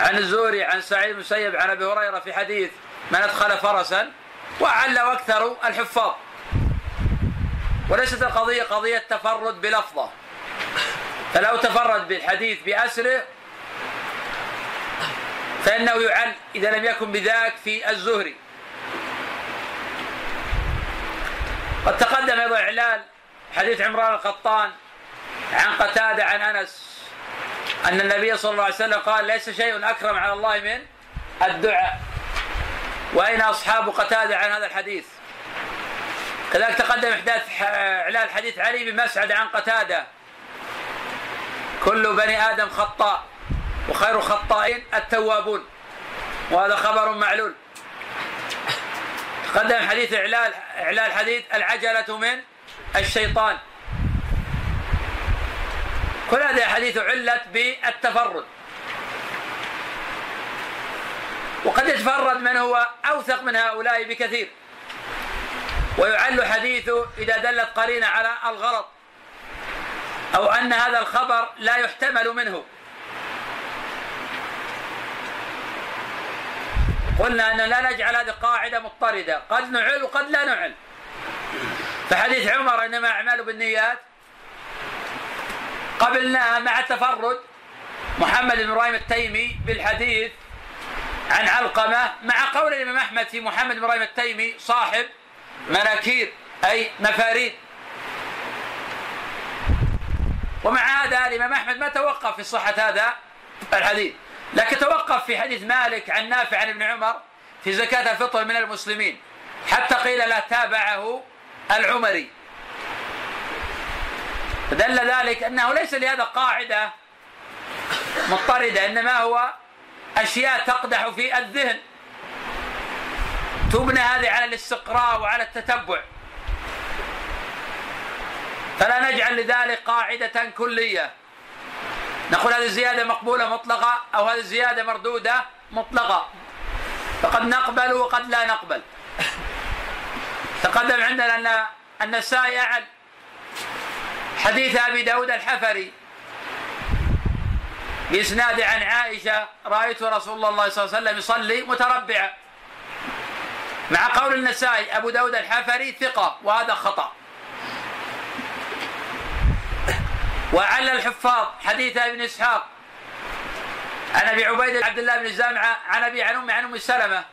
عن 0.00 0.16
الزوري 0.16 0.64
عن 0.64 0.80
سعيد 0.80 1.16
بن 1.16 1.56
عن 1.56 1.70
أبي 1.70 1.84
هريرة 1.84 2.18
في 2.18 2.32
حديث 2.32 2.70
من 3.10 3.22
أدخل 3.22 3.58
فرسا 3.58 4.12
وعل 4.60 4.98
أكثر 4.98 5.56
الحفاظ. 5.64 6.14
وليست 7.90 8.22
القضية 8.22 8.62
قضية 8.62 8.98
تفرد 8.98 9.60
بلفظة. 9.60 10.10
فلو 11.34 11.56
تفرد 11.56 12.08
بالحديث 12.08 12.58
بأسره 12.62 13.22
فإنه 15.64 16.02
يعل 16.02 16.32
إذا 16.54 16.70
لم 16.70 16.84
يكن 16.84 17.12
بذاك 17.12 17.54
في 17.64 17.90
الزهري. 17.90 18.36
قد 21.86 21.98
تقدم 21.98 22.40
أيضا 22.40 22.56
إعلال 22.56 23.02
حديث 23.56 23.80
عمران 23.80 24.14
القطان 24.14 24.70
عن 25.52 25.72
قتادة 25.72 26.24
عن 26.24 26.40
أنس. 26.40 26.97
أن 27.88 28.00
النبي 28.00 28.36
صلى 28.36 28.50
الله 28.50 28.64
عليه 28.64 28.74
وسلم 28.74 28.98
قال 28.98 29.24
ليس 29.24 29.50
شيء 29.50 29.90
أكرم 29.90 30.18
على 30.18 30.32
الله 30.32 30.58
من 30.60 30.80
الدعاء. 31.42 32.00
وأين 33.14 33.40
أصحاب 33.40 33.88
قتادة 33.88 34.36
عن 34.36 34.50
هذا 34.50 34.66
الحديث؟ 34.66 35.04
كذلك 36.52 36.74
تقدم 36.74 37.12
إحداث 37.12 37.62
إعلان 37.62 38.28
حديث 38.28 38.58
علي 38.58 38.90
بن 38.90 39.04
مسعد 39.04 39.32
عن 39.32 39.48
قتادة. 39.48 40.06
كل 41.84 42.16
بني 42.16 42.50
آدم 42.50 42.68
خطاء 42.68 43.22
وخير 43.88 44.16
الخطائين 44.16 44.84
التوابون. 44.94 45.64
وهذا 46.50 46.76
خبر 46.76 47.12
معلول. 47.12 47.54
تقدم 49.54 49.88
حديث 49.88 50.14
إعلان 50.14 50.52
إعلان 50.78 51.12
حديث 51.12 51.44
العجلة 51.54 52.18
من 52.18 52.40
الشيطان. 52.96 53.58
كل 56.30 56.42
هذه 56.42 56.56
الأحاديث 56.56 56.98
علت 56.98 57.42
بالتفرد. 57.52 58.44
وقد 61.64 61.88
يتفرد 61.88 62.36
من 62.36 62.56
هو 62.56 62.88
أوثق 63.04 63.42
من 63.42 63.56
هؤلاء 63.56 64.04
بكثير. 64.04 64.50
ويعل 65.98 66.44
حديثه 66.44 67.06
إذا 67.18 67.36
دلت 67.36 67.68
قرينة 67.76 68.06
على 68.06 68.34
الغلط 68.46 68.86
أو 70.34 70.46
أن 70.46 70.72
هذا 70.72 70.98
الخبر 70.98 71.48
لا 71.58 71.76
يحتمل 71.76 72.28
منه. 72.28 72.64
قلنا 77.18 77.52
أن 77.52 77.56
لا 77.56 77.90
نجعل 77.90 78.16
هذه 78.16 78.30
قاعدة 78.30 78.80
مضطردة. 78.80 79.42
قد 79.50 79.70
نعل 79.70 80.02
وقد 80.02 80.30
لا 80.30 80.44
نعل. 80.44 80.74
فحديث 82.10 82.48
عمر 82.48 82.84
إنما 82.84 83.08
أعمال 83.08 83.44
بالنيات 83.44 83.98
قبلناها 85.98 86.58
مع 86.58 86.80
تفرد 86.80 87.40
محمد 88.18 88.56
بن 88.56 88.70
إبراهيم 88.70 88.94
التيمي 88.94 89.56
بالحديث 89.66 90.32
عن 91.30 91.48
علقمة 91.48 92.12
مع 92.22 92.52
قول 92.54 92.74
الإمام 92.74 92.96
أحمد 92.96 93.28
في 93.28 93.40
محمد 93.40 93.76
بن 93.76 93.84
إبراهيم 93.84 94.02
التيمي 94.02 94.54
صاحب 94.58 95.06
مناكير 95.68 96.32
أي 96.64 96.90
مفاريد. 97.00 97.52
ومع 100.64 101.04
هذا 101.04 101.26
الإمام 101.26 101.52
أحمد 101.52 101.76
ما 101.76 101.88
توقف 101.88 102.36
في 102.36 102.44
صحة 102.44 102.74
هذا 102.76 103.14
الحديث 103.72 104.12
لكن 104.54 104.78
توقف 104.78 105.24
في 105.24 105.38
حديث 105.38 105.62
مالك 105.62 106.10
عن 106.10 106.28
نافع 106.28 106.58
عن 106.58 106.68
ابن 106.68 106.82
عمر 106.82 107.20
في 107.64 107.72
زكاة 107.72 108.12
الفطر 108.12 108.44
من 108.44 108.56
المسلمين 108.56 109.20
حتى 109.70 109.94
قيل 109.94 110.18
لا 110.18 110.40
تابعه 110.40 111.22
العمري. 111.70 112.30
فدل 114.70 115.10
ذلك 115.10 115.42
أنه 115.42 115.74
ليس 115.74 115.94
لهذا 115.94 116.24
قاعدة 116.24 116.90
مضطردة 118.28 118.86
إنما 118.86 119.18
هو 119.18 119.52
أشياء 120.16 120.64
تقدح 120.64 121.08
في 121.08 121.38
الذهن. 121.38 121.78
تبنى 123.72 124.00
هذه 124.00 124.30
على 124.30 124.44
الاستقراء 124.44 125.20
وعلى 125.20 125.42
التتبع. 125.42 126.00
فلا 128.78 129.10
نجعل 129.10 129.36
لذلك 129.36 129.82
قاعدة 129.86 130.50
كلية. 130.58 131.12
نقول 132.32 132.52
هذه 132.52 132.64
الزيادة 132.64 133.04
مقبولة 133.04 133.48
مطلقة 133.48 134.04
أو 134.14 134.28
هذه 134.28 134.38
الزيادة 134.38 134.82
مردودة 134.82 135.44
مطلقة. 135.70 136.28
فقد 137.22 137.42
نقبل 137.42 137.92
وقد 137.92 138.30
لا 138.30 138.46
نقبل. 138.46 138.82
تقدم 140.62 141.02
عندنا 141.02 141.34
أن 141.36 141.66
النسائي 142.02 142.60
أعد 142.60 142.84
حديث 144.44 144.76
أبي 144.76 145.02
داود 145.02 145.30
الحفري. 145.30 145.92
بإسناد 148.10 148.60
عن 148.60 148.82
عائشة 148.82 149.48
رأيت 149.66 150.02
رسول 150.02 150.44
الله 150.44 150.68
صلى 150.68 150.84
الله 150.84 150.96
عليه 150.96 151.06
وسلم 151.06 151.18
يصلي 151.18 151.62
متربعا. 151.62 152.30
مع 153.90 154.08
قول 154.18 154.34
النسائي 154.34 154.96
أبو 154.96 155.10
داود 155.10 155.34
الحفري 155.34 155.96
ثقة 156.00 156.38
وهذا 156.42 156.74
خطأ. 156.74 157.12
وعلى 160.52 160.92
الحفاظ 160.92 161.46
حديث 161.64 161.96
ابن 161.96 162.20
إسحاق 162.20 162.66
عن 164.14 164.28
أبي 164.28 164.46
عبيد 164.46 164.82
عبد 164.82 164.98
الله 164.98 165.16
بن 165.16 165.28
زامعة 165.28 165.78
عن 165.88 166.02
أبي 166.02 166.22
عن 166.22 166.34
أم 166.34 166.50
عن 166.50 166.64
أم 166.64 166.78
سلمة. 166.78 167.24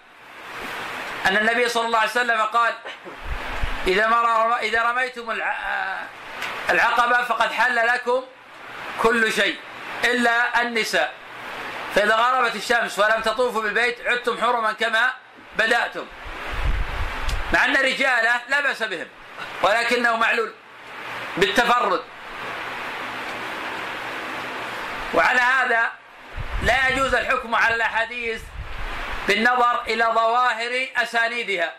أن 1.26 1.38
النبي 1.38 1.70
صلى 1.70 1.86
الله 1.86 2.00
عليه 2.00 2.10
وسلم 2.10 2.42
قال 2.42 2.74
إذا 3.88 4.06
إذا 4.62 4.84
رميتم 4.84 5.32
العقبة 6.70 7.24
فقد 7.24 7.52
حل 7.52 7.76
لكم 7.76 8.24
كل 9.02 9.34
شيء 9.34 9.58
إلا 10.04 10.62
النساء. 10.62 11.14
فإذا 11.96 12.16
غربت 12.16 12.56
الشمس 12.56 13.00
ولم 13.00 13.22
تطوفوا 13.22 13.62
بالبيت 13.62 14.08
عدتم 14.08 14.42
حرما 14.42 14.74
كما 14.74 15.14
بدأتم. 15.58 16.06
مع 17.54 17.66
أن 17.66 17.76
رجالة 17.78 18.42
لا 18.50 18.62
بأس 18.62 18.84
بهم 18.84 19.08
ولكنه 19.62 20.16
معلول 20.16 20.54
بالتفرد. 21.38 22.02
وعلى 25.14 25.42
هذا 25.42 25.92
لا 26.64 26.90
يجوز 26.90 27.16
الحكم 27.16 27.56
على 27.56 27.76
الأحاديث 27.76 28.42
بالنظر 29.28 29.82
إلى 29.88 30.06
ظواهر 30.06 30.88
أسانيدها. 30.98 31.74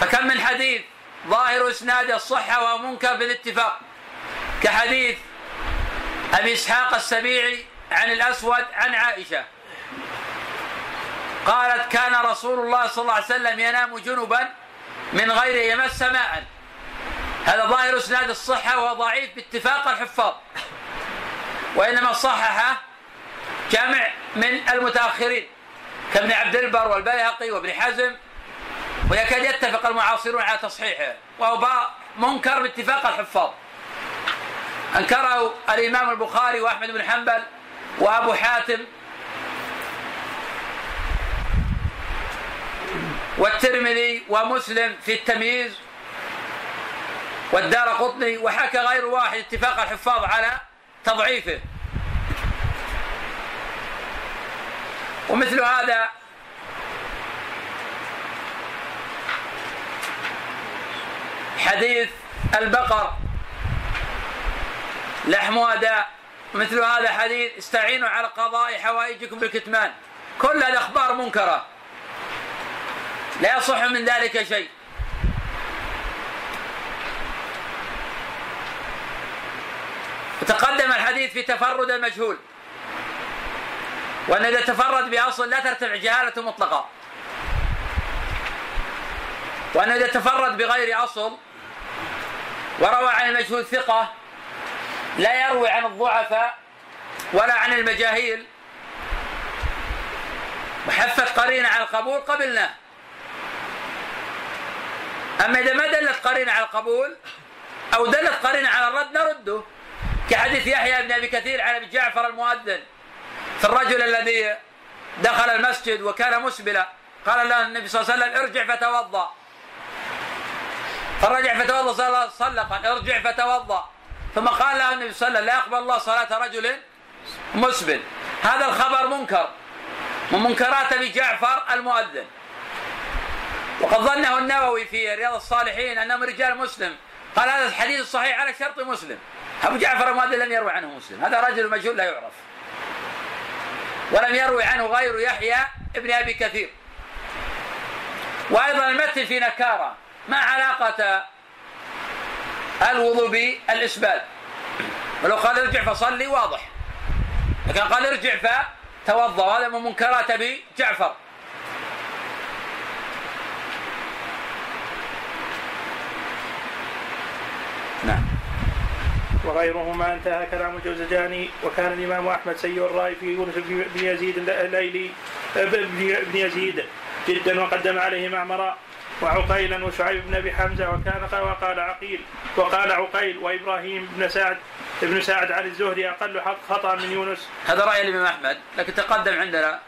فكم 0.00 0.26
من 0.26 0.40
حديث 0.40 0.82
ظاهر 1.26 1.70
إسناد 1.70 2.10
الصحة 2.10 2.62
وهو 2.62 2.78
منكر 2.78 3.16
بالاتفاق. 3.16 3.80
كحديث 4.62 5.18
أبي 6.34 6.52
إسحاق 6.52 6.94
السبيعي 6.94 7.64
عن 7.92 8.10
الأسود 8.10 8.64
عن 8.74 8.94
عائشة. 8.94 9.44
قالت 11.46 11.92
كان 11.92 12.14
رسول 12.14 12.58
الله 12.58 12.86
صلى 12.86 13.02
الله 13.02 13.14
عليه 13.14 13.24
وسلم 13.24 13.60
ينام 13.60 13.98
جنبا 13.98 14.48
من 15.12 15.32
غير 15.32 15.72
يمس 15.72 16.02
ماء. 16.02 16.44
هذا 17.46 17.66
ظاهر 17.66 17.96
إسناد 17.96 18.30
الصحة 18.30 18.78
وهو 18.78 18.94
ضعيف 18.94 19.30
باتفاق 19.36 19.88
الحفاظ. 19.88 20.34
وإنما 21.76 22.12
صححه 22.12 22.82
جمع 23.70 24.08
من 24.36 24.68
المتأخرين 24.68 25.46
كابن 26.14 26.32
عبد 26.32 26.56
البر 26.56 26.88
والبيهقي 26.88 27.50
وابن 27.50 27.72
حزم 27.72 28.16
ويكاد 29.10 29.44
يتفق 29.44 29.86
المعاصرون 29.86 30.42
على 30.42 30.58
تصحيحه 30.58 31.14
وهو 31.38 31.86
منكر 32.16 32.62
باتفاق 32.62 33.06
الحفاظ. 33.06 33.50
أنكره 34.96 35.54
الإمام 35.70 36.10
البخاري 36.10 36.60
وأحمد 36.60 36.90
بن 36.90 37.02
حنبل 37.02 37.42
وأبو 37.98 38.34
حاتم 38.34 38.78
والترمذي 43.38 44.22
ومسلم 44.28 44.96
في 45.04 45.14
التمييز 45.14 45.72
والدار 47.52 47.88
قطني 47.88 48.38
وحكى 48.38 48.78
غير 48.78 49.06
واحد 49.06 49.38
اتفاق 49.38 49.80
الحفاظ 49.80 50.24
على 50.24 50.60
تضعيفه. 51.04 51.60
ومثل 55.28 55.62
هذا 55.62 56.08
حديث 61.68 62.08
البقر. 62.58 63.12
لحمها 65.24 65.74
داء 65.74 66.10
مثل 66.54 66.80
هذا 66.80 67.08
حديث 67.08 67.58
استعينوا 67.58 68.08
على 68.08 68.26
قضاء 68.26 68.78
حوائجكم 68.78 69.38
بالكتمان. 69.38 69.92
كل 70.38 70.62
الأخبار 70.62 71.14
منكرة. 71.14 71.66
لا 73.40 73.56
يصح 73.56 73.82
من 73.82 74.04
ذلك 74.04 74.42
شيء. 74.42 74.68
وتقدم 80.42 80.92
الحديث 80.92 81.32
في 81.32 81.42
تفرد 81.42 81.90
المجهول 81.90 82.38
وأن 84.28 84.44
إذا 84.44 84.60
تفرد 84.60 85.10
بأصل 85.10 85.50
لا 85.50 85.60
ترتفع 85.60 85.96
جهالته 85.96 86.42
مطلقا 86.42 86.88
وأن 89.74 89.90
إذا 89.90 90.06
تفرد 90.06 90.56
بغير 90.56 91.04
أصل 91.04 91.36
وروى 92.80 93.10
عن 93.10 93.28
المجهول 93.28 93.66
ثقة 93.66 94.12
لا 95.18 95.48
يروي 95.48 95.68
عن 95.68 95.86
الضعفاء 95.86 96.58
ولا 97.32 97.54
عن 97.54 97.72
المجاهيل. 97.72 98.46
وحفت 100.88 101.38
قرينة 101.38 101.68
على 101.68 101.82
القبول 101.82 102.20
قبلناه 102.20 102.70
أما 105.44 105.58
إذا 105.60 105.72
ما 105.72 105.86
دلت 105.86 106.26
قرينة 106.26 106.52
على 106.52 106.64
القبول 106.64 107.16
أو 107.94 108.06
دلت 108.06 108.46
قرينة 108.46 108.68
على 108.68 108.88
الرد 108.88 109.12
نرده. 109.12 109.62
كحديث 110.30 110.66
يحيى 110.66 111.02
بن 111.02 111.12
أبي 111.12 111.28
كثير 111.28 111.62
عن 111.62 111.74
أبي 111.74 111.86
جعفر 111.86 112.26
المؤذن 112.26 112.80
في 113.58 113.64
الرجل 113.64 114.02
الذي 114.02 114.56
دخل 115.22 115.50
المسجد 115.50 116.00
وكان 116.00 116.42
مسبلا 116.42 116.88
قال 117.26 117.48
له 117.48 117.62
النبي 117.62 117.88
صلى 117.88 118.00
الله 118.02 118.12
عليه 118.12 118.24
وسلم 118.24 118.36
ارجع 118.40 118.76
فتوضأ. 118.76 119.32
فرجع 121.20 121.58
فتوضأ 121.58 122.28
صلى, 122.28 122.60
قال 122.60 122.86
ارجع 122.86 123.22
فتوضأ 123.22 123.88
ثم 124.34 124.48
قال 124.48 124.78
له 124.78 124.92
النبي 124.92 125.12
صلى 125.12 125.28
الله 125.28 125.38
عليه 125.38 125.38
وسلم 125.38 125.46
لا 125.46 125.54
يقبل 125.54 125.78
الله 125.78 125.98
صلاة 125.98 126.38
رجل 126.38 126.76
مسبل 127.54 128.00
هذا 128.42 128.66
الخبر 128.66 129.06
منكر. 129.06 129.48
من 130.32 130.42
منكرات 130.42 130.92
أبي 130.92 131.08
جعفر 131.08 131.62
المؤذن. 131.70 132.26
وقد 133.80 133.98
ظنه 133.98 134.38
النووي 134.38 134.84
في 134.84 135.14
رياض 135.14 135.34
الصالحين 135.34 135.98
انهم 135.98 136.22
رجال 136.22 136.58
مسلم. 136.58 136.96
قال 137.36 137.50
هذا 137.50 137.66
الحديث 137.66 138.00
الصحيح 138.00 138.40
على 138.40 138.54
شرط 138.54 138.78
مسلم. 138.78 139.18
أبو 139.64 139.76
جعفر 139.76 140.08
المؤذن 140.08 140.38
لم 140.38 140.52
يروي 140.52 140.70
عنه 140.70 140.86
مسلم. 140.86 141.24
هذا 141.24 141.40
رجل 141.40 141.70
مجهول 141.70 141.96
لا 141.96 142.04
يعرف. 142.04 142.32
ولم 144.12 144.34
يروي 144.34 144.64
عنه 144.64 144.86
غير 144.86 145.18
يحيى 145.18 145.56
ابن 145.96 146.12
أبي 146.12 146.34
كثير. 146.34 146.70
وأيضا 148.50 148.88
المتن 148.88 149.24
في 149.24 149.40
نكارة. 149.40 149.96
ما 150.28 150.36
علاقة 150.36 151.24
الوضوء 152.90 153.28
بالإسبال؟ 153.28 154.20
ولو 155.24 155.36
قال 155.36 155.58
ارجع 155.58 155.84
فصلي 155.84 156.26
واضح. 156.26 156.68
لكن 157.66 157.80
قال 157.80 158.06
ارجع 158.06 158.36
فتوضأ 158.36 159.44
وهذا 159.44 159.68
من 159.68 159.82
منكرات 159.84 160.30
أبي 160.30 160.64
جعفر. 160.78 161.14
نعم. 168.04 168.22
وغيرهما 169.44 170.14
انتهى 170.14 170.46
كلام 170.46 170.76
الجوزجاني 170.76 171.50
وكان 171.64 171.92
الإمام 171.92 172.28
أحمد 172.28 172.56
سيء 172.56 172.86
الرأي 172.86 173.14
في 173.14 173.26
يونس 173.26 173.54
بن 173.56 174.04
يزيد 174.04 174.48
الليلي 174.48 175.10
بن 176.32 176.36
يزيد 176.36 176.84
جدا 177.28 177.60
وقدم 177.60 177.98
عليه 177.98 178.28
معمرا 178.28 178.76
وعقيلا 179.22 179.84
وشعيب 179.84 180.26
بن 180.26 180.34
أبي 180.34 180.52
حمزة 180.52 180.90
وكان 180.90 181.28
وقال 181.32 181.80
عقيل 181.80 182.20
وقال 182.56 182.92
عقيل 182.92 183.38
وإبراهيم 183.38 184.08
بن 184.16 184.28
سعد 184.28 184.56
ابن 185.02 185.20
سعد 185.20 185.52
عن 185.52 185.66
الزهري 185.66 186.10
أقل 186.10 186.40
حق 186.40 186.56
خطأ 186.68 186.94
من 186.94 187.12
يونس. 187.12 187.48
هذا 187.66 187.84
رأي 187.84 188.02
الإمام 188.02 188.26
أحمد 188.26 188.58
لكن 188.78 188.94
تقدم 188.94 189.40
عندنا 189.40 189.80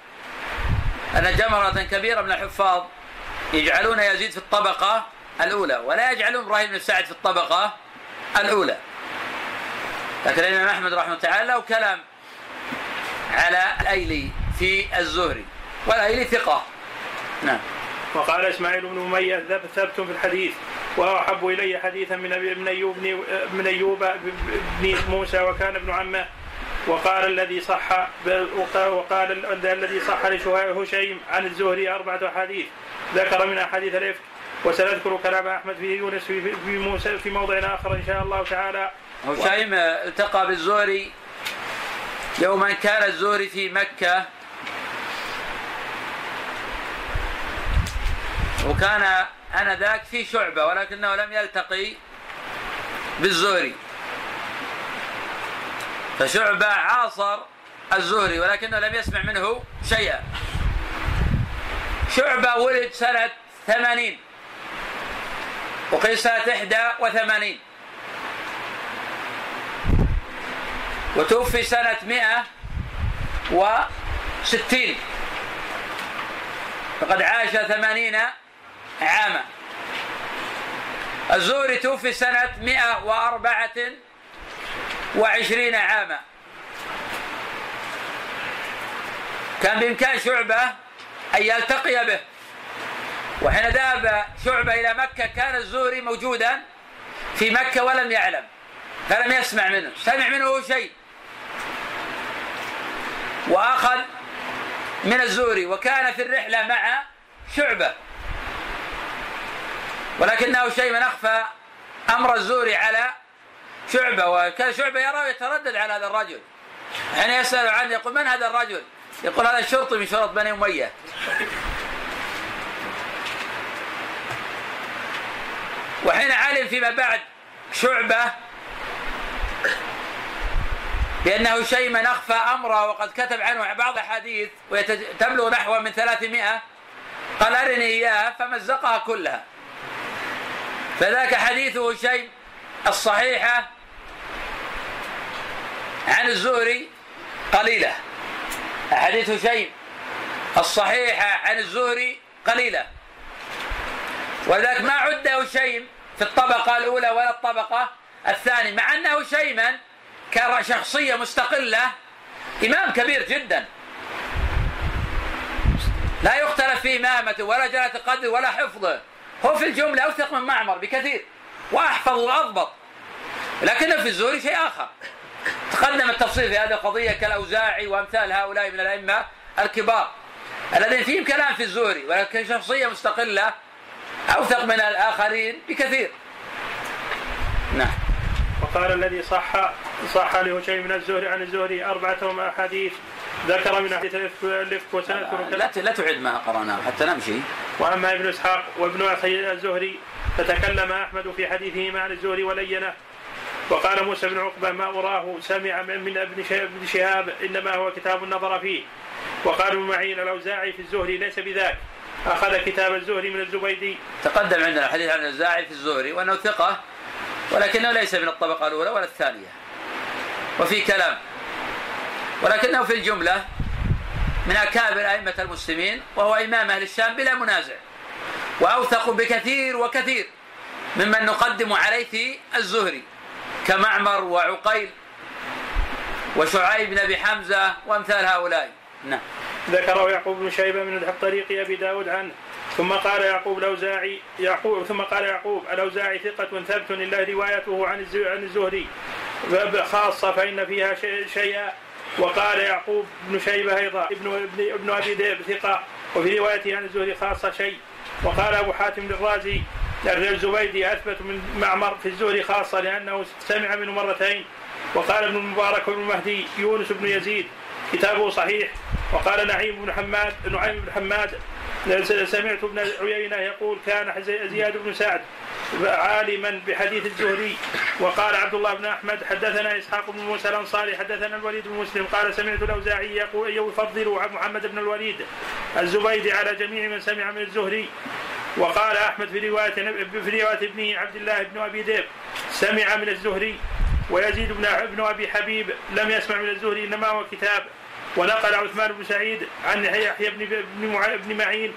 أن 1.16 1.37
جمرة 1.37 1.83
كبيرة 1.83 2.21
من 2.21 2.33
الحفاظ 2.33 2.83
يجعلون 3.53 3.99
يزيد 3.99 4.31
في 4.31 4.38
الطبقة 4.38 5.07
الأولى 5.40 5.77
ولا 5.77 6.11
يجعلون 6.11 6.45
إبراهيم 6.45 6.71
بن 6.71 6.79
سعد 6.79 7.05
في 7.05 7.11
الطبقة 7.11 7.77
الأولى. 8.38 8.77
لكن 10.27 10.43
الإمام 10.43 10.69
أحمد 10.69 10.95
رحمه 10.95 11.07
الله 11.07 11.19
تعالى 11.19 11.49
له 11.49 11.61
كلام 11.61 11.99
على 13.35 13.64
الأيلي 13.81 14.31
في 14.59 14.99
الزهري 14.99 15.45
والأيلي 15.87 16.25
ثقة. 16.25 16.62
نعم. 17.43 17.59
وقال 18.14 18.44
إسماعيل 18.44 18.81
بن 18.87 18.99
أمية 19.01 19.44
ثبت 19.77 20.01
في 20.01 20.12
الحديث 20.12 20.53
وأحب 20.96 21.46
إلي 21.49 21.79
حديثا 21.79 22.16
من 22.16 22.33
ابن 22.33 22.68
أيوب 22.68 22.96
من 23.53 23.66
أيوب 23.66 24.05
بن 24.81 24.94
موسى 25.09 25.42
وكان 25.42 25.77
ابن 25.77 25.90
عمه 25.90 26.27
وقال 26.87 27.25
الذي 27.25 27.61
صح 27.61 28.09
وقال 28.77 29.46
الذي 29.64 30.01
صح 30.01 30.27
لهشيم 30.27 31.20
عن 31.31 31.46
الزهري 31.46 31.90
أربعة 31.90 32.20
أحاديث 32.29 32.66
ذكر 33.14 33.46
من 33.46 33.59
احاديث 33.59 33.94
الإفك 33.94 34.20
وسنذكر 34.64 35.18
كلام 35.23 35.46
أحمد 35.49 35.75
في 35.75 35.96
يونس 35.96 36.23
في 36.25 36.40
في 36.64 36.79
موسى 36.79 37.18
في 37.18 37.31
موضع 37.31 37.59
آخر 37.59 37.92
إن 37.94 38.03
شاء 38.07 38.23
الله 38.23 38.44
تعالى. 38.44 38.90
هشيم 39.29 39.75
التقى 39.75 40.46
بالزهري 40.46 41.12
يوما 42.38 42.73
كان 42.73 43.03
الزهري 43.03 43.49
في 43.49 43.68
مكة 43.68 44.25
وكان 48.66 49.27
انذاك 49.55 50.05
في 50.05 50.25
شعبة 50.25 50.66
ولكنه 50.66 51.16
لم 51.16 51.33
يلتقي 51.33 51.92
بالزهري. 53.20 53.75
فشعبة 56.18 56.66
عاصر 56.66 57.38
الزهري 57.92 58.40
ولكنه 58.40 58.79
لم 58.79 58.94
يسمع 58.94 59.23
منه 59.23 59.62
شيئا. 59.88 60.20
شعبة 62.16 62.57
ولد 62.57 62.92
سنة 62.92 63.31
ثمانين. 63.66 64.20
وقيل 65.92 66.18
سنه 66.18 66.53
إحدى 66.53 66.88
وثمانين. 67.01 67.61
وتوفي 71.16 71.62
سنة 71.62 71.96
مئة 72.03 72.44
وستين. 73.51 74.96
فقد 77.01 77.23
عاش 77.23 77.49
ثمانين 77.49 78.16
عاما. 79.01 79.45
الزهري 81.33 81.77
توفي 81.77 82.13
سنة 82.13 82.53
مئة 82.61 83.05
وأربعة 83.05 83.71
وعشرين 85.17 85.75
عاما. 85.75 86.21
كان 89.63 89.81
بإمكان 89.81 90.19
شعبة 90.19 90.63
أن 91.35 91.43
يلتقي 91.43 92.07
به. 92.07 92.21
وحين 93.43 93.69
ذهب 93.69 94.27
شعبة 94.45 94.75
إلى 94.75 94.95
مكة 94.95 95.27
كان 95.27 95.55
الزهري 95.55 96.01
موجودا 96.01 96.63
في 97.37 97.51
مكة 97.51 97.85
ولم 97.85 98.13
يعلم. 98.13 98.45
فلم 99.09 99.33
يسمع 99.33 99.69
منه. 99.69 99.91
سمع 99.97 100.29
منه 100.29 100.63
شيء. 100.63 100.91
وأخذ 103.49 104.01
من 105.05 105.21
الزهري. 105.21 105.67
وكان 105.67 106.13
في 106.13 106.23
الرحلة 106.23 106.67
مع 106.67 107.03
شعبة. 107.57 107.95
ولكنه 110.18 110.68
شيء 110.68 110.92
من 110.92 111.03
أخفى 111.03 111.44
أمر 112.11 112.35
الزهري 112.35 112.77
على 112.77 113.11
شعبة 113.92 114.27
وكان 114.27 114.73
شعبة 114.73 115.01
يرى 115.01 115.18
ويتردد 115.18 115.77
على 115.77 115.92
هذا 115.92 116.07
الرجل. 116.07 116.40
حين 117.14 117.31
يسأل 117.31 117.68
عنه 117.68 117.92
يقول 117.92 118.14
من 118.14 118.27
هذا 118.27 118.46
الرجل؟ 118.46 118.83
يقول 119.23 119.46
هذا 119.46 119.59
الشرطي 119.59 119.96
من 119.96 120.07
شرط 120.07 120.31
بني 120.31 120.51
أمية. 120.51 120.92
وحين 126.05 126.33
علم 126.33 126.68
فيما 126.68 126.90
بعد 126.90 127.20
شعبة 127.73 128.33
بأنه 131.25 131.62
شيء 131.62 131.88
من 131.88 132.07
أخفى 132.07 132.33
أمره 132.33 132.87
وقد 132.87 133.11
كتب 133.12 133.40
عنه 133.40 133.73
بعض 133.73 133.92
الأحاديث 133.92 134.49
وتبلغ 134.70 135.51
نحو 135.51 135.79
من 135.81 135.92
ثلاثمائة 135.92 136.62
قال 137.40 137.55
أرني 137.55 137.85
إياها 137.85 138.37
فمزقها 138.38 138.99
كلها. 138.99 139.44
فذاك 141.01 141.35
حديثه 141.35 141.95
شيء 141.95 142.29
الصحيحة 142.87 143.71
عن 146.09 146.27
الزهري 146.27 146.89
قليلة. 147.53 147.93
حديث 148.93 149.47
شيء 149.47 149.71
الصحيحة 150.57 151.49
عن 151.49 151.59
الزهري 151.59 152.21
قليلة. 152.47 152.87
ولذلك 154.47 154.81
ما 154.81 154.93
عد 154.93 155.49
شيء 155.53 155.87
في 156.19 156.25
الطبقة 156.25 156.77
الأولى 156.77 157.11
ولا 157.11 157.31
الطبقة 157.31 157.91
الثانية 158.29 158.73
مع 158.73 158.95
أنه 158.95 159.25
شيما 159.25 159.79
كشخصية 160.33 161.15
مستقلة 161.15 161.91
إمام 162.65 162.93
كبير 162.93 163.29
جدا. 163.29 163.67
لا 166.23 166.37
يختلف 166.37 166.81
في 166.81 166.97
إمامته 166.97 167.45
ولا 167.45 167.67
جلالة 167.67 168.01
قدره 168.07 168.29
ولا 168.29 168.51
حفظه. 168.51 169.01
هو 169.44 169.55
في 169.57 169.64
الجملة 169.64 170.03
أوثق 170.03 170.33
من 170.33 170.40
معمر 170.40 170.79
بكثير. 170.79 171.24
وأحفظ 171.72 172.18
وأضبط. 172.18 172.70
لكنه 173.62 173.96
في 174.03 174.09
الزهري 174.09 174.40
شيء 174.40 174.57
آخر. 174.66 174.88
تقدم 175.72 176.11
التفصيل 176.11 176.50
في 176.50 176.59
هذه 176.59 176.74
القضية 176.74 177.11
كالأوزاعي 177.11 177.87
وأمثال 177.87 178.33
هؤلاء 178.33 178.70
من 178.70 178.81
الأئمة 178.81 179.24
الكبار. 179.59 180.11
الذين 180.76 181.05
فيهم 181.05 181.24
كلام 181.24 181.55
في 181.55 181.62
الزهري 181.62 182.05
ولكن 182.05 182.46
شخصية 182.48 182.87
مستقلة 182.87 183.55
أوثق 184.37 184.64
من 184.64 184.81
الآخرين 184.81 185.59
بكثير. 185.68 186.11
نعم. 187.76 187.92
وقال 188.62 188.92
الذي 188.92 189.22
صح 189.22 189.72
صح 190.14 190.37
له 190.37 190.62
شيء 190.66 190.81
من 190.81 190.92
الزهري 190.92 191.29
عن 191.29 191.42
الزهري 191.42 191.85
أربعة 191.85 192.48
أحاديث 192.48 192.92
ذكر 193.49 193.81
من 193.81 193.93
أحاديث 193.93 194.14
الإفك 194.43 194.95
وسنذكر 194.95 195.38
لا 195.51 195.71
لا 195.77 195.93
تعد 195.93 196.19
ما 196.19 196.38
قرأناه 196.38 196.79
حتى 196.87 197.05
نمشي. 197.05 197.35
وأما 197.79 198.12
ابن 198.12 198.29
إسحاق 198.29 198.64
وابن 198.79 199.09
أخي 199.09 199.53
الزهري 199.53 199.99
فتكلم 200.38 200.93
أحمد 200.93 201.33
في 201.37 201.47
حديثه 201.47 202.01
عن 202.01 202.12
الزهري 202.12 202.43
ولينه 202.43 202.95
وقال 203.71 204.05
موسى 204.05 204.29
بن 204.29 204.38
عقبة 204.38 204.73
ما 204.73 204.85
أراه 204.85 205.37
سمع 205.40 205.83
من 205.83 206.19
ابن 206.19 206.87
شهاب 206.87 207.29
إنما 207.45 207.75
هو 207.75 207.93
كتاب 207.93 208.25
نظر 208.25 208.59
فيه. 208.61 208.83
وقال 209.45 209.73
ابن 209.73 209.81
معين 209.81 210.21
الأوزاعي 210.21 210.73
في 210.73 210.83
الزهري 210.83 211.16
ليس 211.16 211.38
بذاك. 211.38 211.79
أخذ 212.27 212.57
كتاب 212.57 212.95
الزهري 212.95 213.31
من 213.31 213.40
الزبيدي. 213.40 213.97
تقدم 214.25 214.64
عندنا 214.64 214.87
الحديث 214.87 215.11
عن 215.11 215.21
الأوزاعي 215.21 215.64
في 215.64 215.71
الزهري 215.71 216.12
وأنه 216.12 216.35
ثقة 216.35 216.81
ولكنه 217.53 217.93
ليس 217.93 218.14
من 218.14 218.29
الطبقة 218.29 218.66
الأولى 218.66 218.90
ولا 218.90 219.05
الثانية. 219.05 219.49
وفي 220.61 220.81
كلام 220.81 221.19
ولكنه 222.42 222.85
في 222.85 222.94
الجملة 222.94 223.44
من 224.46 224.57
أكابر 224.57 225.00
أئمة 225.00 225.35
المسلمين 225.38 226.03
وهو 226.16 226.35
إمام 226.35 226.70
أهل 226.70 226.83
الشام 226.83 227.16
بلا 227.16 227.35
منازع 227.35 227.74
وأوثق 228.61 229.11
بكثير 229.11 229.76
وكثير 229.76 230.26
ممن 230.96 231.24
نقدم 231.24 231.72
عليه 231.72 232.05
في 232.05 232.38
الزهري 232.57 233.03
كمعمر 233.66 234.24
وعقيل 234.24 234.90
وشعيب 236.37 236.90
بن 236.90 236.98
أبي 236.98 237.16
حمزة 237.16 237.74
وأمثال 237.87 238.24
هؤلاء. 238.24 238.70
نعم. 239.05 239.20
ذكره 239.70 240.11
يعقوب 240.11 240.38
بن 240.38 240.50
شيبة 240.50 240.85
من 240.85 241.12
طريق 241.20 241.61
أبي 241.61 241.76
داود 241.76 242.09
عنه 242.09 242.31
ثم 242.76 242.92
قال 242.92 243.22
يعقوب 243.22 243.59
الأوزاعي 243.59 244.20
يعقوب 244.38 244.85
ثم 244.85 245.00
قال 245.03 245.24
يعقوب 245.24 245.64
الأوزاعي 245.72 246.18
ثقة 246.18 246.62
ثبت 246.68 246.90
إلا 246.90 247.24
روايته 247.24 247.87
عن 247.87 248.07
عن 248.14 248.42
الزهري 248.42 248.87
خاصة 249.92 250.33
فإن 250.33 250.66
فيها 250.66 250.94
شيئا 251.35 251.72
وقال 252.18 252.59
يعقوب 252.59 253.07
بن 253.29 253.38
شيبة 253.38 253.77
أيضا 253.77 254.09
ابن 254.12 254.27
ابن, 254.27 254.73
ابن 254.73 254.90
أبي 254.90 255.14
ذئب 255.14 255.42
ثقة 255.42 255.83
وفي 256.16 256.38
روايته 256.38 256.77
عن 256.77 256.85
الزهري 256.85 257.14
خاصة 257.14 257.51
شيء. 257.51 257.77
وقال 258.25 258.55
أبو 258.55 258.73
حاتم 258.73 259.07
الرازي 259.11 259.61
الزبيدي 260.07 260.92
أثبت 260.92 261.23
من 261.23 261.42
معمر 261.61 261.96
في 262.03 262.09
الزهري 262.09 262.42
خاصة 262.42 262.81
لأنه 262.81 263.25
سمع 263.49 263.77
منه 263.77 263.92
مرتين. 263.92 264.44
وقال 264.94 265.25
ابن 265.25 265.37
المبارك 265.37 265.88
وابن 265.88 266.01
مهدي 266.01 266.44
يونس 266.59 266.92
بن 266.92 267.09
يزيد 267.09 267.46
كتابه 267.92 268.31
صحيح. 268.31 268.68
وقال 269.12 269.46
نعيم 269.46 269.85
بن 269.85 269.92
حماد 269.92 270.35
نعيم 270.51 270.81
بن 270.81 270.92
حماد 270.92 271.38
سمعت 272.25 272.64
ابن 272.64 272.79
عيينة 273.01 273.37
يقول 273.37 273.79
كان 273.87 274.23
زياد 274.51 274.77
بن 274.85 274.95
سعد 274.95 275.21
عالما 275.85 276.61
بحديث 276.66 277.07
الزهري 277.07 277.57
وقال 278.01 278.35
عبد 278.35 278.55
الله 278.55 278.75
بن 278.75 278.85
أحمد 278.85 279.25
حدثنا 279.25 279.79
إسحاق 279.79 280.11
بن 280.11 280.21
موسى 280.21 280.49
الأنصاري 280.49 280.97
حدثنا 280.97 281.37
الوليد 281.37 281.69
بن 281.69 281.75
مسلم 281.75 282.05
قال 282.05 282.35
سمعت 282.35 282.62
الأوزاعي 282.62 283.16
يقول 283.16 283.57
يفضل 283.57 284.09
محمد 284.33 284.66
بن 284.66 284.79
الوليد 284.79 285.16
الزبيدي 285.79 286.33
على 286.33 286.55
جميع 286.55 286.88
من 286.88 287.01
سمع 287.01 287.31
من 287.31 287.43
الزهري. 287.43 287.88
وقال 288.57 288.97
أحمد 288.97 289.29
في 289.29 289.49
روايه 289.49 289.71
في 289.71 290.43
رواية 290.43 290.69
ابنه 290.69 290.99
عبد 290.99 291.16
الله 291.16 291.43
بن 291.43 291.61
أبي 291.61 291.83
ذئب 291.83 292.05
سمع 292.51 292.97
من 292.97 293.09
الزهري 293.09 293.55
ويزيد 294.11 294.53
بن 294.53 294.64
ابن 294.64 295.01
أبي 295.01 295.29
حبيب 295.29 295.71
لم 295.97 296.11
يسمع 296.11 296.37
من 296.37 296.49
الزهري 296.49 296.85
إنما 296.85 297.07
هو 297.07 297.25
كتاب 297.33 297.66
ونقل 298.16 298.55
عثمان 298.55 298.92
بن 298.92 299.05
سعيد 299.05 299.49
عن 299.64 299.85
يحيى 299.85 300.31
بن 300.31 300.64
بن 301.16 301.37
معين 301.37 301.75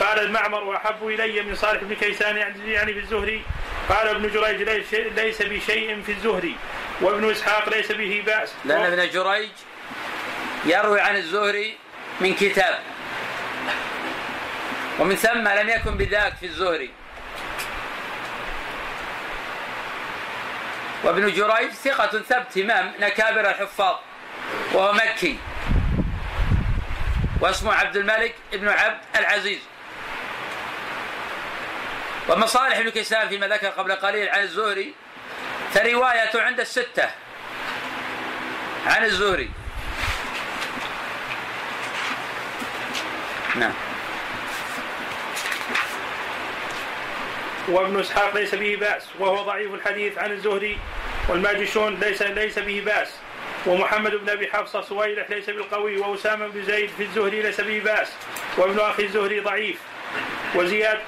قال 0.00 0.18
المعمر 0.18 0.64
وأحب 0.64 1.08
إلي 1.08 1.42
من 1.42 1.54
صالح 1.54 1.82
بن 1.82 1.94
كيسان 1.94 2.36
يعني 2.66 2.92
في 2.92 2.98
الزهري. 2.98 3.42
قال 3.88 4.08
ابن 4.08 4.28
جريج 4.28 4.62
ليس 5.16 5.42
بشيء 5.42 6.02
في 6.06 6.12
الزهري 6.12 6.56
وابن 7.00 7.30
إسحاق 7.30 7.68
ليس 7.68 7.92
به 7.92 8.22
بأس. 8.26 8.52
لأن 8.64 8.80
ابن 8.80 9.10
جريج 9.10 9.50
يروي 10.64 11.00
عن 11.00 11.16
الزهري 11.16 11.76
من 12.20 12.34
كتاب 12.34 12.78
ومن 14.98 15.16
ثم 15.16 15.48
لم 15.48 15.68
يكن 15.68 15.96
بذاك 15.96 16.36
في 16.40 16.46
الزهري. 16.46 16.90
وابن 21.04 21.32
جريج 21.32 21.70
ثقة 21.70 22.22
ثبت 22.22 22.58
إمام 22.58 22.92
أكابر 23.00 23.50
الحفاظ 23.50 23.96
وهو 24.72 24.92
مكي. 24.92 25.38
واسمه 27.40 27.74
عبد 27.74 27.96
الملك 27.96 28.34
بن 28.52 28.68
عبد 28.68 29.00
العزيز. 29.16 29.60
ومصالح 32.28 32.76
ابن 32.76 32.90
كيسان 32.90 33.28
فيما 33.28 33.48
ذكر 33.48 33.68
قبل 33.68 33.92
قليل 33.92 34.28
عن 34.28 34.40
الزهري 34.40 34.94
فروايته 35.74 36.42
عند 36.42 36.60
الستة 36.60 37.10
عن 38.86 39.04
الزهري. 39.04 39.50
نعم. 43.56 43.72
وابن 47.68 48.00
إسحاق 48.00 48.34
ليس 48.34 48.54
به 48.54 48.76
بأس 48.80 49.02
وهو 49.18 49.42
ضعيف 49.42 49.74
الحديث 49.74 50.18
عن 50.18 50.32
الزهري 50.32 50.78
والماجشون 51.28 52.00
ليس 52.00 52.22
ليس 52.22 52.58
به 52.58 52.82
بأس. 52.86 53.08
ومحمد 53.66 54.10
بن 54.14 54.28
أبي 54.28 54.46
حفصه 54.52 54.80
صويلح 54.80 55.30
ليس 55.30 55.50
بالقوي 55.50 55.96
وأسامة 55.98 56.46
بن 56.46 56.62
زيد 56.62 56.90
في 56.96 57.02
الزهري 57.02 57.42
ليس 57.42 57.60
به 57.60 57.80
بأس 57.84 58.08
وابن 58.56 58.80
أخي 58.80 59.04
الزهري 59.04 59.40
ضعيف. 59.40 59.76
وزياد 60.54 60.98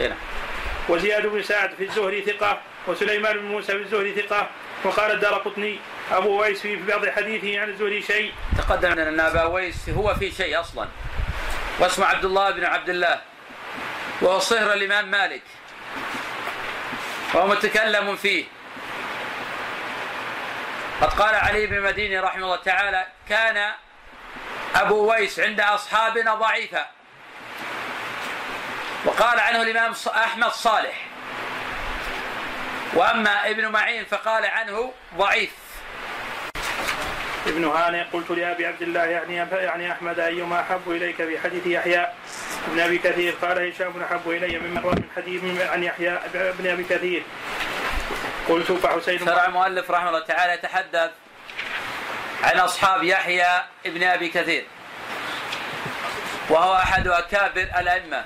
إيه. 0.00 0.16
وزياد 0.88 1.26
بن 1.26 1.42
سعد 1.42 1.74
في 1.74 1.84
الزهري 1.84 2.22
ثقة 2.22 2.60
وسليمان 2.86 3.38
بن 3.38 3.44
موسى 3.44 3.72
في 3.72 3.78
الزهري 3.78 4.14
ثقة 4.14 4.48
وقال 4.84 5.10
الدار 5.10 5.34
قطني. 5.34 5.78
أبو 6.12 6.40
ويس 6.40 6.60
في 6.60 6.76
بعض 6.76 7.08
حديثه 7.08 7.60
عن 7.60 7.68
الزهري 7.68 8.02
شيء. 8.02 8.32
تقدم 8.58 8.90
أن 8.90 9.20
أبا 9.20 9.44
ويس 9.44 9.88
هو 9.88 10.14
في 10.14 10.30
شيء 10.30 10.60
أصلا. 10.60 10.88
واسمه 11.78 12.06
عبد 12.06 12.24
الله 12.24 12.50
بن 12.50 12.64
عبد 12.64 12.88
الله 12.88 13.20
وهو 14.20 14.38
صهر 14.38 14.72
الإمام 14.72 15.10
مالك 15.10 15.42
وهو 17.34 17.46
متكلم 17.46 18.16
فيه. 18.16 18.44
قد 21.00 21.12
قال 21.12 21.34
علي 21.34 21.66
بن 21.66 21.80
مديني 21.80 22.18
رحمه 22.18 22.44
الله 22.44 22.56
تعالى 22.56 23.06
كان 23.28 23.72
أبو 24.74 25.10
ويس 25.10 25.40
عند 25.40 25.60
أصحابنا 25.60 26.34
ضعيفا. 26.34 26.86
وقال 29.04 29.40
عنه 29.40 29.62
الإمام 29.62 29.94
أحمد 30.08 30.50
صالح. 30.50 31.06
وأما 32.94 33.50
ابن 33.50 33.68
معين 33.68 34.04
فقال 34.04 34.46
عنه 34.46 34.92
ضعيف. 35.16 35.50
ابن 37.46 37.64
هانئ 37.64 38.04
قلت 38.12 38.30
لأبي 38.30 38.66
عبد 38.66 38.82
الله 38.82 39.04
يعني 39.04 39.34
يعني 39.34 39.92
أحمد 39.92 40.18
أيما 40.18 40.60
أحب 40.60 40.82
إليك 40.86 41.16
في 41.16 41.38
حديث 41.40 41.66
يحيى 41.66 42.06
ابن 42.68 42.80
أبي 42.80 42.98
كثير؟ 42.98 43.34
قال 43.42 43.68
هشام 43.68 44.02
أحب 44.02 44.30
إلي 44.30 44.58
من 44.58 44.78
روى 44.84 44.94
من 44.94 45.08
حديث 45.16 45.68
عن 45.70 45.82
يحيى 45.82 46.18
ابن 46.34 46.70
أبي 46.70 46.84
كثير. 46.84 47.22
قلت 48.50 48.72
فحسين 48.72 49.18
شرع 49.18 49.44
المؤلف 49.44 49.90
رحمه 49.90 50.08
الله 50.08 50.20
تعالى 50.20 50.54
يتحدث 50.54 51.10
عن 52.42 52.58
أصحاب 52.58 53.04
يحيى 53.04 53.62
ابن 53.86 54.02
أبي 54.02 54.28
كثير. 54.28 54.66
وهو 56.48 56.74
أحد 56.74 57.08
أكابر 57.08 57.62
الأئمة. 57.62 58.24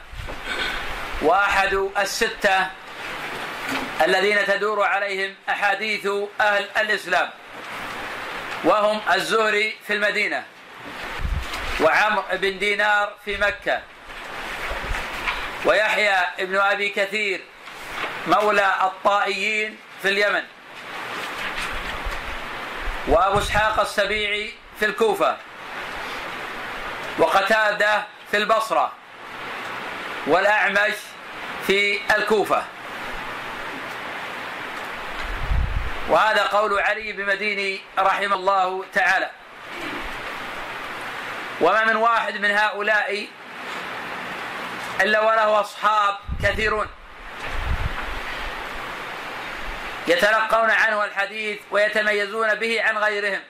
وأحد 1.23 1.75
الستة 1.99 2.67
الذين 4.05 4.47
تدور 4.47 4.85
عليهم 4.85 5.35
أحاديث 5.49 6.09
أهل 6.41 6.69
الإسلام. 6.81 7.31
وهم 8.65 9.01
الزهري 9.13 9.77
في 9.87 9.93
المدينة. 9.93 10.45
وعمر 11.81 12.25
بن 12.33 12.59
دينار 12.59 13.15
في 13.25 13.37
مكة. 13.37 13.83
ويحيى 15.65 16.17
ابن 16.39 16.57
أبي 16.57 16.89
كثير 16.89 17.41
مولى 18.27 18.75
الطائيين. 18.83 19.79
في 20.05 20.11
اليمن. 20.11 20.43
وأبو 23.09 23.39
إسحاق 23.39 23.81
السبيعي 23.81 24.53
في 24.79 24.85
الكوفة. 24.85 25.37
وقتادة 27.19 28.05
في 28.31 28.37
البصرة. 28.37 28.93
والأعمش 30.27 30.95
في 31.67 32.01
الكوفة. 32.17 32.65
وهذا 36.09 36.43
قول 36.43 36.79
علي 36.79 37.13
بن 37.13 37.27
مديني 37.27 37.81
رحمه 37.99 38.37
الله 38.37 38.85
تعالى. 38.93 39.31
وما 41.61 41.85
من 41.85 41.97
واحد 41.97 42.37
من 42.37 42.51
هؤلاء 42.51 43.27
إلا 45.01 45.21
وله 45.21 45.61
أصحاب 45.61 46.17
كثيرون. 46.43 46.87
يتلقون 50.07 50.71
عنه 50.71 51.05
الحديث 51.05 51.59
ويتميزون 51.71 52.55
به 52.55 52.83
عن 52.83 52.99
غيرهم. 52.99 53.41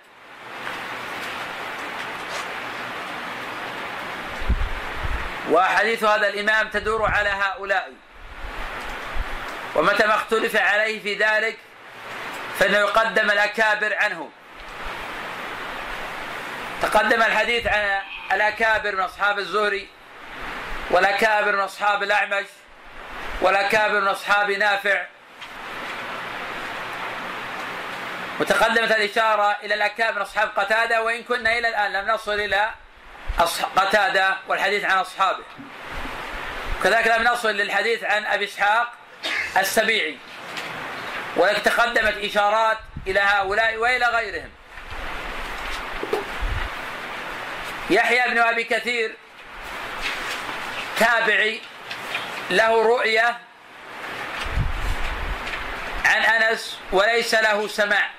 وأحاديث 5.50 6.05
هذا 6.05 6.28
الإمام 6.28 6.68
تدور 6.68 7.11
على 7.11 7.28
هؤلاء. 7.28 7.92
ومتى 9.74 10.07
ما 10.07 10.14
اختلف 10.14 10.57
عليه 10.57 11.02
في 11.02 11.14
ذلك 11.14 11.57
فإنه 12.59 12.78
يقدم 12.78 13.30
الأكابر 13.30 13.94
عنه 13.96 14.30
تقدم 16.82 17.22
الحديث 17.22 17.66
عن 17.66 18.00
الأكابر 18.32 18.94
من 18.96 19.00
أصحاب 19.00 19.38
الزهري 19.38 19.88
والأكابر 20.90 21.57
من 21.57 21.61
أصحاب 21.61 22.02
الأعمش 22.02 22.46
والأكابر 23.40 24.00
من 24.00 24.09
أصحاب 24.09 24.50
نافع 24.50 25.07
وتقدمت 28.41 28.91
الإشارة 28.91 29.57
إلى 29.62 29.74
الأكابر 29.74 30.14
من 30.14 30.22
أصحاب 30.22 30.51
قتادة 30.57 31.03
وإن 31.03 31.22
كنا 31.22 31.59
إلى 31.59 31.68
الآن 31.68 31.93
لم 31.93 32.11
نصل 32.11 32.41
إلى 32.41 32.70
قتادة 33.76 34.37
والحديث 34.49 34.85
عن 34.85 34.99
أصحابه. 34.99 35.45
كذلك 36.85 37.07
لم 37.07 37.22
نصل 37.24 37.51
للحديث 37.51 38.05
عن 38.05 38.26
أبي 38.26 38.45
إسحاق 38.45 38.93
السبيعي. 39.57 40.18
ولكن 41.37 41.62
تقدمت 41.62 42.16
إشارات 42.16 42.78
إلى 43.07 43.20
هؤلاء 43.20 43.76
وإلى 43.76 44.07
غيرهم. 44.07 44.51
يحيى 47.91 48.30
بن 48.30 48.39
أبي 48.39 48.64
كثير 48.64 49.16
تابعي 50.99 51.61
له 52.51 52.82
رؤية 52.82 53.39
عن 56.05 56.22
أنس 56.22 56.78
وليس 56.93 57.35
له 57.35 57.68
سماع. 57.68 58.11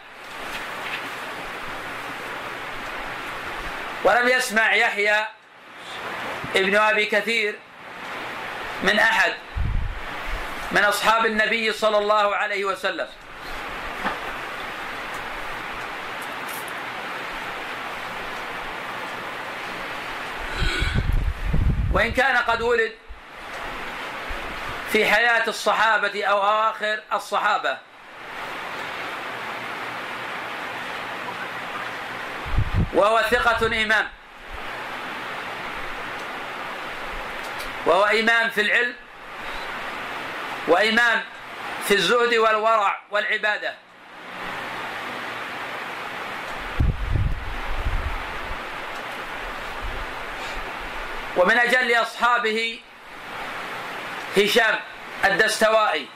ولم 4.06 4.28
يسمع 4.28 4.74
يحيى 4.74 5.26
ابن 6.56 6.76
أبي 6.76 7.06
كثير 7.06 7.60
من 8.84 9.00
أحد 9.00 9.34
من 10.72 10.84
أصحاب 10.84 11.26
النبي 11.26 11.74
صلى 11.74 11.98
الله 11.98 12.36
عليه 12.36 12.66
وسلم. 12.66 13.08
وإن 21.94 22.12
كان 22.12 22.38
قد 22.38 22.62
ولد 22.62 22.92
في 24.92 25.06
حياة 25.06 25.48
الصحابة 25.48 26.24
أو 26.26 26.38
اواخر 26.38 27.00
الصحابة. 27.14 27.78
وهو 32.96 33.22
ثقة 33.22 33.84
إمام. 33.84 34.08
وهو 37.86 38.04
إمام 38.04 38.50
في 38.50 38.62
العلم 38.62 38.94
وإمام 40.68 41.24
في 41.88 41.94
الزهد 41.94 42.34
والورع 42.34 43.02
والعبادة. 43.12 43.74
ومن 51.38 51.58
أجل 51.58 51.96
أصحابه 52.02 52.80
هشام 54.38 54.80
الدستوائي 55.26 56.08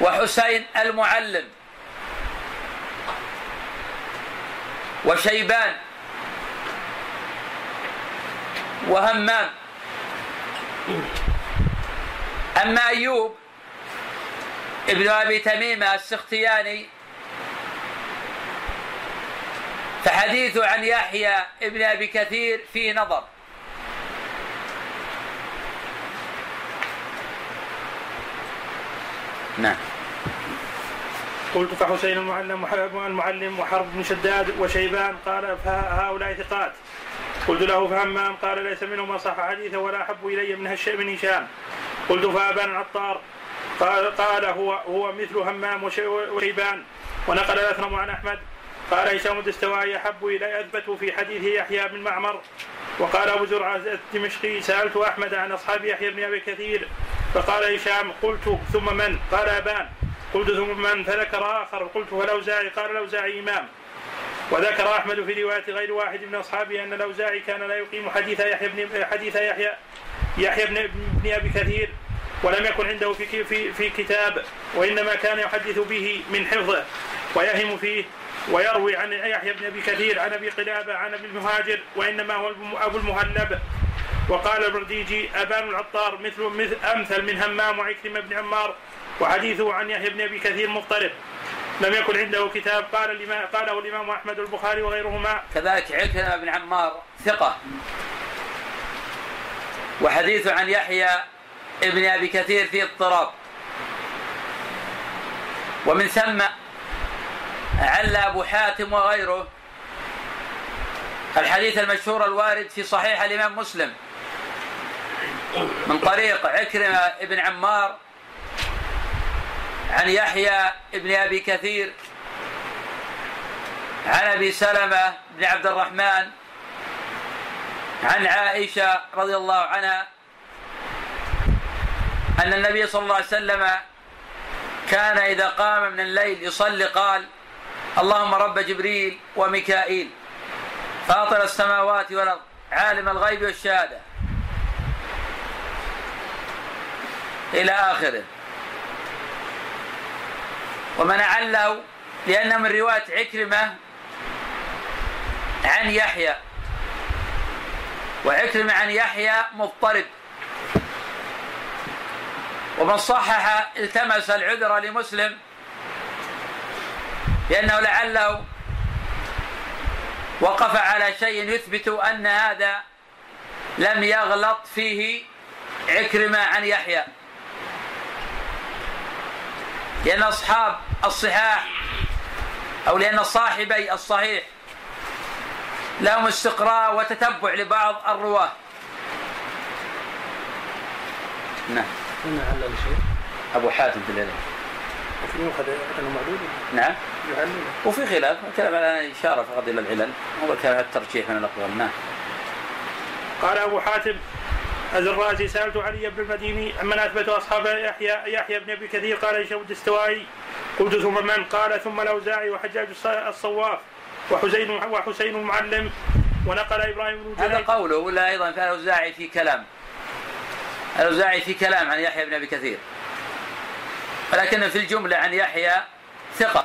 وحسين 0.00 0.66
المعلم. 0.76 1.57
وشيبان 5.04 5.76
وهمام 8.88 9.50
أما 12.62 12.88
أيوب 12.88 13.36
ابن 14.88 15.08
أبي 15.08 15.38
تميمة 15.38 15.94
السختياني 15.94 16.86
فحديثه 20.04 20.66
عن 20.66 20.84
يحيى 20.84 21.34
ابن 21.62 21.82
أبي 21.82 22.06
كثير 22.06 22.60
فيه 22.72 22.92
نظر. 22.92 23.24
نعم. 29.58 29.76
قلت 31.54 31.74
فحسين 31.74 32.18
المعلم 32.18 32.66
المعلم 32.94 33.60
وحرب 33.60 33.86
بن 33.94 34.02
شداد 34.02 34.60
وشيبان 34.60 35.16
قال 35.26 35.56
فهؤلاء 35.64 36.34
ثقات. 36.34 36.72
قلت 37.48 37.62
له 37.62 37.88
فهمام. 37.88 38.36
قال 38.36 38.64
ليس 38.64 38.82
منهم 38.82 39.08
من 39.12 39.18
صح 39.18 39.40
حديثه 39.40 39.78
ولا 39.78 40.02
أحب 40.02 40.26
إلي 40.26 40.56
من 40.56 40.66
هالشيء 40.66 40.96
من 40.96 41.14
هشام. 41.14 41.46
قلت 42.08 42.26
فابان 42.26 42.70
العطار. 42.70 43.20
قال 43.80 44.16
قال 44.16 44.44
هو 44.44 44.72
هو 44.72 45.12
مثل 45.12 45.36
همام 45.36 45.84
وشيبان. 46.32 46.82
ونقل 47.28 47.58
الاثرم 47.58 47.94
عن 47.94 48.10
أحمد. 48.10 48.38
قال 48.90 49.16
هشام 49.16 49.38
الدستوائي 49.38 49.96
أحب 49.96 50.26
إلي 50.26 50.60
أثبت 50.60 50.90
في 50.90 51.12
حديث 51.12 51.42
يحيى 51.42 51.88
بن 51.88 52.00
معمر. 52.00 52.40
وقال 52.98 53.28
أبو 53.28 53.44
زرعة 53.44 53.76
الدمشقي 53.76 54.60
سألت 54.60 54.96
أحمد 54.96 55.34
عن 55.34 55.52
أصحاب 55.52 55.84
يحيى 55.84 56.10
بن 56.10 56.24
أبي 56.24 56.40
كثير. 56.40 56.88
فقال 57.34 57.74
هشام 57.74 58.12
قلت 58.22 58.58
ثم 58.72 58.96
من؟ 58.96 59.18
قال 59.32 59.48
أبان. 59.48 59.88
قلت 60.34 60.50
ثم 60.50 60.82
من 60.82 61.04
فذكر 61.04 61.62
آخر 61.62 61.84
قلت 61.94 62.12
والاوزاعي 62.12 62.68
قال 62.68 62.90
الاوزاعي 62.90 63.40
إمام. 63.40 63.68
وذكر 64.50 64.96
أحمد 64.96 65.24
في 65.24 65.42
رواية 65.42 65.64
غير 65.68 65.92
واحد 65.92 66.20
من 66.22 66.34
أصحابه 66.34 66.82
أن 66.82 66.92
الاوزاعي 66.92 67.40
كان 67.40 67.62
لا 67.62 67.78
يقيم 67.78 68.10
حديث 68.10 68.40
يحيى 68.40 68.68
بن 68.68 69.04
حديث 69.04 69.36
يحيى 69.36 69.72
يحيى 70.38 70.66
بن, 70.66 70.88
بن 70.92 71.32
أبي 71.32 71.48
كثير 71.48 71.90
ولم 72.42 72.66
يكن 72.66 72.88
عنده 72.88 73.12
في 73.12 73.44
في 73.44 73.72
في 73.72 73.90
كتاب 73.90 74.44
وإنما 74.74 75.14
كان 75.14 75.38
يحدث 75.38 75.78
به 75.78 76.20
من 76.32 76.46
حفظه 76.46 76.84
ويهم 77.34 77.76
فيه 77.76 78.04
ويروي 78.50 78.96
عن 78.96 79.12
يحيى 79.12 79.52
بن 79.52 79.66
أبي 79.66 79.80
كثير 79.80 80.20
عن 80.20 80.32
أبي 80.32 80.48
قلابة 80.48 80.94
عن 80.94 81.14
أبي 81.14 81.26
المهاجر 81.26 81.80
وإنما 81.96 82.34
هو 82.34 82.52
أبو 82.76 82.98
المهلب. 82.98 83.58
وقال 84.28 84.64
البرديجي 84.64 85.30
أبان 85.34 85.68
العطار 85.68 86.18
مثل 86.18 86.42
مثل 86.42 86.76
أمثل 86.94 87.22
من 87.22 87.42
همام 87.42 87.78
وعكرمة 87.78 88.20
بن 88.20 88.36
عمار 88.36 88.74
وحديثه 89.20 89.74
عن 89.74 89.90
يحيى 89.90 90.10
بن 90.10 90.20
أبي 90.20 90.38
كثير 90.38 90.68
مضطرب. 90.68 91.10
لم 91.80 91.94
يكن 91.94 92.18
عنده 92.18 92.50
كتاب. 92.54 92.84
قال 92.92 93.10
الإمام 93.10 93.46
قاله 93.46 93.78
الإمام 93.78 94.10
أحمد 94.10 94.38
البخاري 94.38 94.82
وغيرهما. 94.82 95.42
كذلك 95.54 95.92
عكرمة 95.92 96.36
بن 96.36 96.48
عمار 96.48 97.02
ثقة. 97.24 97.56
وحديثه 100.00 100.54
عن 100.54 100.68
يحيى 100.68 101.08
ابن 101.82 102.04
أبي 102.04 102.28
كثير 102.28 102.66
في 102.66 102.82
اضطراب. 102.82 103.30
ومن 105.86 106.06
ثم 106.06 106.42
عل 107.80 108.16
أبو 108.16 108.42
حاتم 108.42 108.92
وغيره 108.92 109.48
الحديث 111.36 111.78
المشهور 111.78 112.24
الوارد 112.24 112.70
في 112.70 112.82
صحيح 112.82 113.22
الإمام 113.22 113.56
مسلم. 113.56 113.92
من 115.86 115.98
طريق 115.98 116.46
عكرمة 116.46 116.96
ابن 116.96 117.38
عمار 117.38 117.96
عن 119.90 120.08
يحيى 120.08 120.72
بن 120.92 121.14
أبي 121.14 121.40
كثير 121.40 121.92
عن 124.06 124.24
أبي 124.24 124.52
سلمة 124.52 125.14
بن 125.36 125.44
عبد 125.44 125.66
الرحمن 125.66 126.30
عن 128.04 128.26
عائشة 128.26 129.00
رضي 129.14 129.36
الله 129.36 129.54
عنها 129.54 130.06
أن 132.44 132.52
النبي 132.52 132.86
صلى 132.86 133.02
الله 133.02 133.14
عليه 133.14 133.26
وسلم 133.26 133.70
كان 134.90 135.18
إذا 135.18 135.48
قام 135.48 135.92
من 135.92 136.00
الليل 136.00 136.42
يصلي 136.42 136.84
قال 136.84 137.24
اللهم 137.98 138.34
رب 138.34 138.58
جبريل 138.58 139.18
وميكائيل 139.36 140.10
فاطر 141.08 141.42
السماوات 141.42 142.12
والأرض 142.12 142.40
عالم 142.72 143.08
الغيب 143.08 143.42
والشهادة. 143.42 143.98
إلى 147.54 147.72
آخره. 147.72 148.22
ومن 150.98 151.20
عله 151.20 151.82
لأن 152.26 152.62
من 152.62 152.70
رواية 152.70 153.04
عكرمة 153.10 153.74
عن 155.64 155.90
يحيى. 155.90 156.34
وعكرمة 158.24 158.72
عن 158.72 158.90
يحيى 158.90 159.34
مضطرب. 159.54 160.04
ومن 162.78 162.98
صحح 162.98 163.72
التمس 163.76 164.30
العذر 164.30 164.78
لمسلم 164.78 165.38
لأنه 167.50 167.80
لعله 167.80 168.44
وقف 170.40 170.76
على 170.76 171.14
شيء 171.20 171.48
يثبت 171.48 171.88
أن 171.88 172.26
هذا 172.26 172.82
لم 173.78 174.02
يغلط 174.02 174.58
فيه 174.74 175.24
عكرمة 175.88 176.38
عن 176.38 176.64
يحيى. 176.64 177.04
لأن 180.04 180.22
أصحاب 180.22 180.78
الصحاح 181.04 181.66
أو 182.88 182.98
لأن 182.98 183.24
صاحبي 183.24 183.92
الصحيح. 183.92 184.42
لهم 186.00 186.26
استقراء 186.26 186.96
وتتبع 186.96 187.54
لبعض 187.54 187.96
الرواة. 188.08 188.52
نعم. 191.74 191.84
علل 192.24 192.72
شيء 192.84 192.96
أبو 193.54 193.70
حاتم 193.70 194.00
في 194.06 194.12
معدود. 196.14 196.38
نعم. 196.74 196.94
يعلل 197.36 197.62
وفي 197.84 198.06
خلاف. 198.06 198.36
كلام 198.56 198.74
على 198.74 199.12
إشارة 199.12 199.42
فقط 199.42 199.68
إلى 199.68 199.80
العلل. 199.80 200.10
هو 200.42 200.56
كلام 200.62 200.78
الترجيح 200.78 201.30
من 201.30 201.36
الأقوال. 201.36 201.78
نعم. 201.78 201.90
قال 203.42 203.58
أبو 203.58 203.80
حاتم 203.80 204.16
الرازي 204.94 205.48
سألت 205.48 205.76
علي 205.76 206.10
بن 206.10 206.22
المديني 206.22 206.72
عمن 206.80 206.98
أثبت 206.98 207.28
أصحاب 207.28 207.66
يحيى 207.66 208.32
يحيى 208.34 208.58
بن 208.60 208.70
أبي 208.70 208.88
كثير؟ 208.88 209.16
قال 209.16 209.42
هشام 209.42 209.60
الدستوائي 209.60 210.26
قلت 210.78 210.94
ثم 211.02 211.26
من؟ 211.26 211.44
قال 211.44 211.80
ثم 211.84 212.00
الأوزاعي 212.00 212.50
وحجاج 212.50 212.86
الص- 212.88 213.06
الصواف 213.06 213.78
وحسين 214.30 214.70
وحسين 214.70 215.34
المعلم 215.36 215.90
ونقل 216.46 216.80
إبراهيم 216.80 217.22
بن 217.24 217.42
هذا 217.44 217.58
قوله 217.58 217.96
ولا 217.96 218.28
أيضا؟ 218.28 218.52
في 218.52 218.64
الأوزاعي 218.64 219.12
في 219.12 219.26
كلام. 219.28 219.64
الأوزاعي 220.98 221.40
في 221.40 221.54
كلام 221.54 221.90
عن 221.90 221.98
يحيى 222.00 222.26
بن 222.26 222.34
أبي 222.34 222.46
كثير. 222.46 222.78
ولكن 224.32 224.68
في 224.68 224.78
الجملة 224.78 225.16
عن 225.16 225.34
يحيى 225.34 225.72
ثقة. 226.38 226.64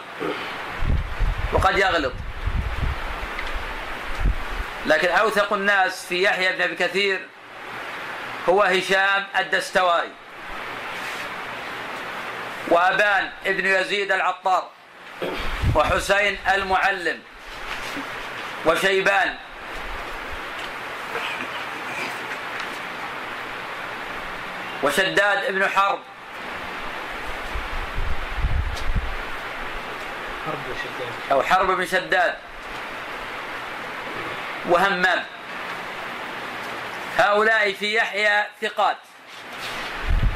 وقد 1.53 1.77
يغلط. 1.77 2.13
لكن 4.85 5.07
أوثق 5.07 5.53
الناس 5.53 6.05
في 6.05 6.23
يحيى 6.23 6.55
بن 6.55 6.61
أبي 6.61 6.75
كثير 6.75 7.19
هو 8.49 8.63
هشام 8.63 9.25
الدستوائي. 9.39 10.09
وأبان 12.67 13.31
ابن 13.45 13.65
يزيد 13.65 14.11
العطار. 14.11 14.69
وحسين 15.75 16.37
المعلم. 16.53 17.19
وشيبان. 18.65 19.35
وشداد 24.83 25.45
ابن 25.45 25.67
حرب. 25.67 25.99
أو 31.31 31.43
حرب 31.43 31.67
بن 31.67 31.85
شداد. 31.85 32.35
وهمام. 34.69 35.32
هؤلاء 37.17 37.73
في 37.73 37.95
يحيى 37.95 38.45
ثقات. 38.61 38.97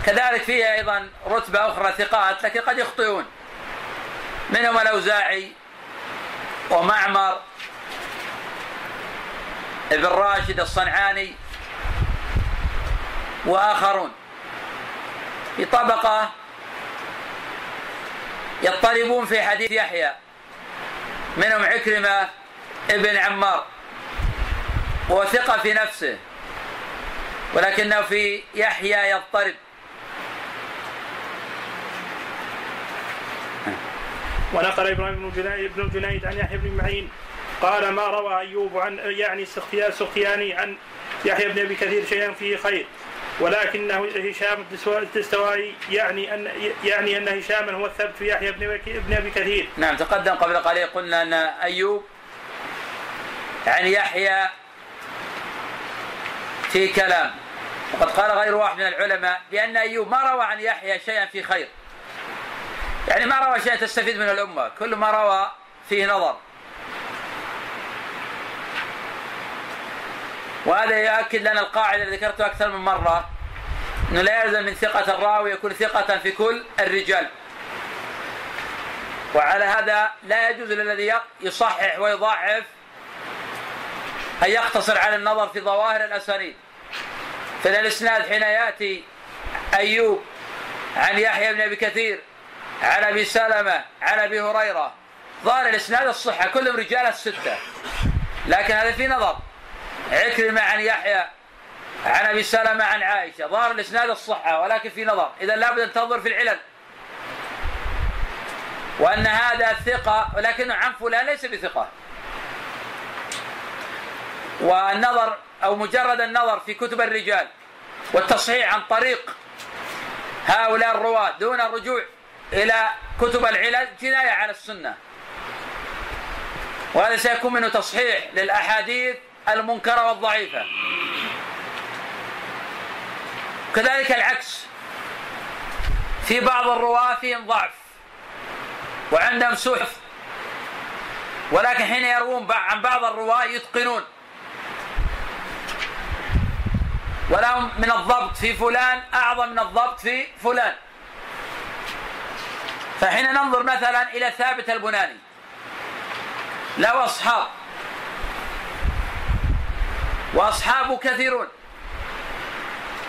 كذلك 0.05 0.43
فيه 0.43 0.73
أيضا 0.73 1.09
رتبة 1.27 1.67
أخرى 1.67 1.91
ثقات 1.97 2.43
لكن 2.43 2.61
قد 2.61 2.77
يخطئون. 2.77 3.25
منهم 4.49 4.77
الأوزاعي 4.77 5.51
ومعمر 6.69 7.41
ابن 9.91 10.05
راشد 10.05 10.59
الصنعاني 10.59 11.35
وآخرون. 13.45 14.11
في 15.55 15.65
طبقة 15.65 16.31
يضطربون 18.63 19.25
في 19.25 19.41
حديث 19.41 19.71
يحيى 19.71 20.13
منهم 21.37 21.65
عكرمة 21.65 22.29
ابن 22.89 23.17
عمار 23.17 23.65
وهو 25.09 25.25
ثقة 25.25 25.57
في 25.57 25.73
نفسه. 25.73 26.17
ولكنه 27.53 28.01
في 28.01 28.43
يحيى 28.55 29.11
يضطرب. 29.11 29.55
ونقل 34.53 34.87
إبراهيم 34.87 35.15
بن 35.29 35.43
جنيد 35.43 35.71
بن 35.75 35.89
جنيد 35.89 36.25
عن 36.25 36.37
يحيى 36.37 36.57
بن 36.57 36.77
معين 36.77 37.09
قال 37.61 37.89
ما 37.89 38.07
روى 38.07 38.39
أيوب 38.39 38.77
عن 38.77 38.97
يعني 39.03 39.43
السختيا- 39.43 39.87
السختياني 39.87 40.53
عن 40.53 40.77
يحيى 41.25 41.49
بن 41.49 41.59
أبي 41.59 41.75
كثير 41.75 42.05
شيئا 42.05 42.31
فيه 42.31 42.57
خير 42.57 42.85
ولكنه 43.39 44.07
هشام 44.29 44.65
الدستوائي 44.87 45.73
يعني 45.91 46.33
ان 46.33 46.47
يعني 46.83 47.17
أن 47.17 47.27
هشاما 47.27 47.71
هو 47.71 47.85
الثبت 47.85 48.15
في 48.19 48.27
يحيى 48.29 48.51
بن 48.51 48.59
أبي- 48.77 48.89
بن 49.07 49.13
أبي 49.13 49.29
كثير. 49.29 49.67
نعم 49.77 49.95
تقدم 49.95 50.35
قبل 50.35 50.57
قليل 50.57 50.87
قلنا 50.87 51.21
أن 51.21 51.33
أيوب 51.33 52.05
عن 53.67 53.87
يحيى 53.87 54.49
في 56.69 56.87
كلام. 56.87 57.31
وقد 57.93 58.09
قال 58.09 58.31
غير 58.31 58.55
واحد 58.55 58.77
من 58.77 58.87
العلماء 58.87 59.41
بأن 59.51 59.77
أيوب 59.77 60.11
ما 60.11 60.31
روى 60.31 60.43
عن 60.43 60.59
يحيى 60.59 60.99
شيئا 60.99 61.25
في 61.25 61.43
خير. 61.43 61.67
يعني 63.07 63.25
ما 63.25 63.39
روى 63.39 63.59
شيئا 63.59 63.75
تستفيد 63.75 64.17
منه 64.17 64.31
الأمة. 64.31 64.71
كل 64.79 64.95
ما 64.95 65.11
روى 65.11 65.51
فيه 65.89 66.05
نظر. 66.05 66.37
وهذا 70.65 70.97
يؤكد 70.97 71.41
لنا 71.41 71.59
القاعدة 71.59 72.03
التي 72.03 72.15
ذكرتها 72.15 72.45
أكثر 72.45 72.69
من 72.69 72.79
مرة 72.79 73.29
أنه 74.11 74.21
لا 74.21 74.43
يلزم 74.43 74.63
من 74.63 74.73
ثقة 74.73 75.15
الراوي 75.15 75.51
يكون 75.51 75.73
ثقة 75.73 76.17
في 76.17 76.31
كل 76.31 76.63
الرجال. 76.79 77.29
وعلى 79.35 79.65
هذا 79.65 80.11
لا 80.23 80.49
يجوز 80.49 80.71
للذي 80.71 81.13
يصحح 81.41 81.99
ويضعف 81.99 82.63
أن 84.43 84.49
يقتصر 84.49 84.97
على 84.97 85.15
النظر 85.15 85.49
في 85.49 85.61
ظواهر 85.61 86.05
الأسانيد؟ 86.05 86.55
فإن 87.63 87.75
الإسناد 87.75 88.29
حين 88.29 88.41
يأتي 88.41 89.03
أيوب 89.73 90.23
عن 90.97 91.19
يحيى 91.19 91.53
بن 91.53 91.61
أبي 91.61 91.75
كثير 91.75 92.19
عن 92.83 93.03
أبي 93.03 93.25
سلمة 93.25 93.83
عن 94.01 94.19
أبي 94.19 94.41
هريرة 94.41 94.93
ظاهر 95.43 95.69
الإسناد 95.69 96.07
الصحة 96.07 96.47
كلهم 96.47 96.75
رجال 96.75 97.05
الستة. 97.05 97.57
لكن 98.47 98.73
هذا 98.73 98.91
في 98.91 99.07
نظر. 99.07 99.37
عكرمة 100.11 100.61
عن 100.61 100.81
يحيى 100.81 101.25
عن 102.05 102.25
أبي 102.25 102.43
سلمة 102.43 102.83
عن 102.83 103.03
عائشة 103.03 103.47
ظاهر 103.47 103.71
الإسناد 103.71 104.09
الصحة 104.09 104.61
ولكن 104.61 104.89
في 104.89 105.05
نظر. 105.05 105.31
إذا 105.41 105.55
لابد 105.55 105.79
أن 105.79 105.93
تنظر 105.93 106.21
في 106.21 106.27
العلل. 106.27 106.59
وأن 108.99 109.27
هذا 109.27 109.73
ثقة 109.73 110.31
ولكنه 110.35 110.73
عن 110.73 110.93
فلان 110.93 111.25
ليس 111.25 111.45
بثقة. 111.45 111.87
والنظر 114.61 115.37
أو 115.63 115.75
مجرد 115.75 116.21
النظر 116.21 116.59
في 116.59 116.73
كتب 116.73 117.01
الرجال 117.01 117.47
والتصحيح 118.13 118.73
عن 118.73 118.81
طريق 118.89 119.35
هؤلاء 120.47 120.95
الرواة 120.95 121.31
دون 121.39 121.61
الرجوع 121.61 122.03
إلى 122.53 122.89
كتب 123.21 123.45
العلل 123.45 123.87
جناية 124.01 124.29
على 124.29 124.51
السنة. 124.51 124.95
وهذا 126.93 127.17
سيكون 127.17 127.53
منه 127.53 127.69
تصحيح 127.69 128.29
للأحاديث 128.33 129.15
المنكرة 129.49 130.07
والضعيفة. 130.07 130.65
كذلك 133.75 134.11
العكس. 134.11 134.65
في 136.25 136.39
بعض 136.39 136.67
الرواة 136.67 137.15
فيهم 137.15 137.47
ضعف 137.47 137.71
وعندهم 139.11 139.55
سوء 139.55 139.83
ولكن 141.51 141.83
حين 141.83 142.05
يروون 142.05 142.47
عن 142.51 142.81
بعض 142.81 143.03
الرواة 143.03 143.43
يتقنون. 143.43 144.03
ولهم 147.29 147.71
من 147.77 147.91
الضبط 147.91 148.37
في 148.37 148.53
فلان 148.53 149.01
أعظم 149.13 149.49
من 149.49 149.59
الضبط 149.59 149.99
في 149.99 150.27
فلان. 150.43 150.73
فحين 153.01 153.33
ننظر 153.33 153.63
مثلا 153.63 154.09
إلى 154.13 154.31
ثابت 154.31 154.69
البناني 154.69 155.17
له 156.77 157.05
أصحاب 157.05 157.47
وأصحابه 160.33 160.97
كثيرون 160.97 161.47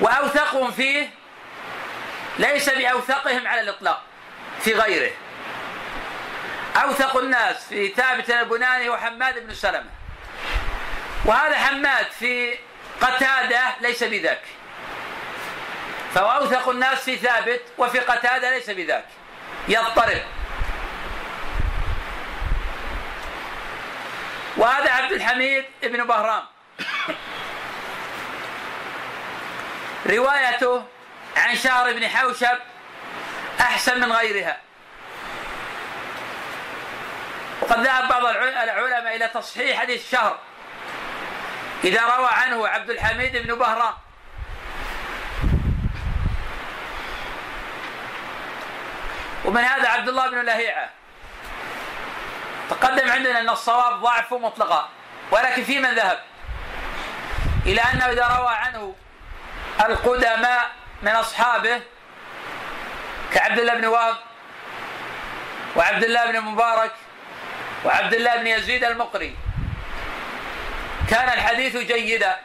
وأوثقهم 0.01 0.71
فيه 0.71 1.11
ليس 2.39 2.71
بأوثقهم 2.71 3.47
على 3.47 3.61
الإطلاق 3.61 4.03
في 4.61 4.75
غيره. 4.75 5.13
أوثق 6.77 7.17
الناس 7.17 7.69
في 7.69 7.89
ثابت 7.89 8.31
البناني 8.31 8.89
وحماد 8.89 9.47
بن 9.47 9.55
سلمة. 9.55 9.91
وهذا 11.25 11.57
حماد 11.57 12.07
في 12.11 12.59
قتادة 13.01 13.63
ليس 13.81 14.05
بذاك. 14.05 14.43
فهو 16.15 16.31
أوثق 16.31 16.69
الناس 16.69 16.99
في 16.99 17.17
ثابت 17.17 17.63
وفي 17.79 17.99
قتادة 17.99 18.51
ليس 18.51 18.71
بذاك. 18.71 19.05
يضطرب. 19.69 20.23
وهذا 24.57 24.91
عبد 24.91 25.13
الحميد 25.13 25.65
بن 25.83 26.05
بهرام. 26.05 26.43
روايته 30.07 30.85
عن 31.37 31.57
شهر 31.57 31.93
بن 31.93 32.09
حوشب 32.09 32.59
أحسن 33.61 34.01
من 34.01 34.13
غيرها. 34.13 34.57
وقد 37.61 37.81
ذهب 37.81 38.09
بعض 38.09 38.25
العلماء 38.25 39.17
إلى 39.17 39.29
تصحيح 39.29 39.81
حديث 39.81 40.11
شهر 40.11 40.39
إذا 41.85 42.17
روى 42.17 42.29
عنه 42.31 42.69
عبد 42.69 42.91
الحميد 42.91 43.37
بن 43.37 43.55
بهرام 43.55 43.95
ومن 49.45 49.65
هذا 49.65 49.89
عبد 49.89 50.09
الله 50.09 50.31
بن 50.31 50.41
لهيعة. 50.41 50.91
تقدم 52.71 53.11
عندنا 53.11 53.41
أن 53.41 53.49
الصواب 53.49 54.01
ضعفه 54.01 54.39
مطلقا 54.39 54.89
ولكن 55.31 55.65
في 55.65 55.79
من 55.79 55.95
ذهب. 55.95 56.21
إلى 57.67 57.81
أنه 57.81 58.07
إذا 58.07 58.27
روى 58.27 58.55
عنه 58.55 58.95
القدماء 59.81 60.71
من 61.03 61.13
أصحابه 61.13 61.81
كعبد 63.35 63.59
الله 63.59 63.75
بن 63.75 63.85
وهب 63.87 64.17
وعبد 65.77 66.05
الله 66.05 66.31
بن 66.31 66.41
مبارك 66.41 66.93
وعبد 67.85 68.15
الله 68.15 68.37
بن 68.37 68.47
يزيد 68.47 68.85
المقري. 68.85 69.37
كان 71.11 71.29
الحديث 71.29 71.77
جيدا. 71.77 72.37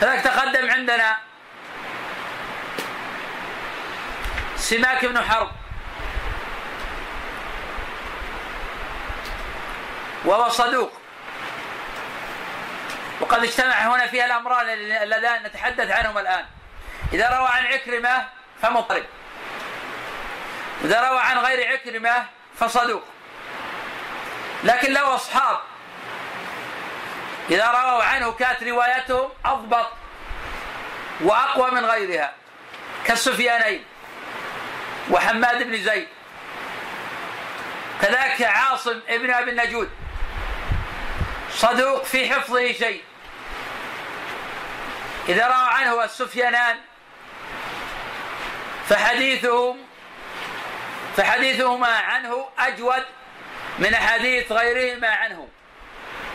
كذلك 0.00 0.20
تقدم 0.20 0.70
عندنا. 0.70 1.16
سماك 4.56 5.04
بن 5.04 5.20
حرب. 5.20 5.50
وهو 10.24 10.48
صدوق. 10.48 10.92
وقد 13.20 13.44
اجتمع 13.44 13.74
هنا 13.74 14.06
فيها 14.06 14.24
الأمران 14.24 14.68
اللذان 15.02 15.42
نتحدث 15.42 15.90
عنهما 15.90 16.20
الآن. 16.20 16.44
إذا 17.12 17.38
روى 17.38 17.48
عن 17.48 17.66
عكرمة 17.66 18.28
فمضطرب. 18.62 19.04
إذا 20.84 21.08
روى 21.08 21.20
عن 21.20 21.38
غير 21.38 21.72
عكرمة 21.72 22.24
فصدوق 22.60 23.02
لكن 24.64 24.92
له 24.92 25.14
أصحاب. 25.14 25.60
إذا 27.50 27.66
رووا 27.66 28.02
عنه 28.02 28.32
كانت 28.32 28.62
روايتهم 28.62 29.30
أضبط 29.44 29.86
وأقوى 31.20 31.70
من 31.70 31.84
غيرها. 31.84 32.32
كالسفيانين 33.04 33.84
وحماد 35.10 35.62
بن 35.62 35.82
زيد. 35.82 36.08
كذلك 38.02 38.42
عاصم 38.42 39.00
ابن 39.08 39.30
أبي 39.30 39.50
النجود. 39.50 39.90
صدوق 41.50 42.04
في 42.04 42.34
حفظه 42.34 42.72
شيء. 42.72 43.02
إذا 45.28 45.46
روى 45.46 45.68
عنه 45.68 46.04
السفيانان 46.04 46.76
فحديثهم 48.88 49.78
فحديثهما 51.16 51.88
عنه 51.88 52.48
أجود 52.58 53.02
من 53.78 53.96
حديث 53.96 54.52
غيرهما 54.52 55.08
عنه. 55.08 55.48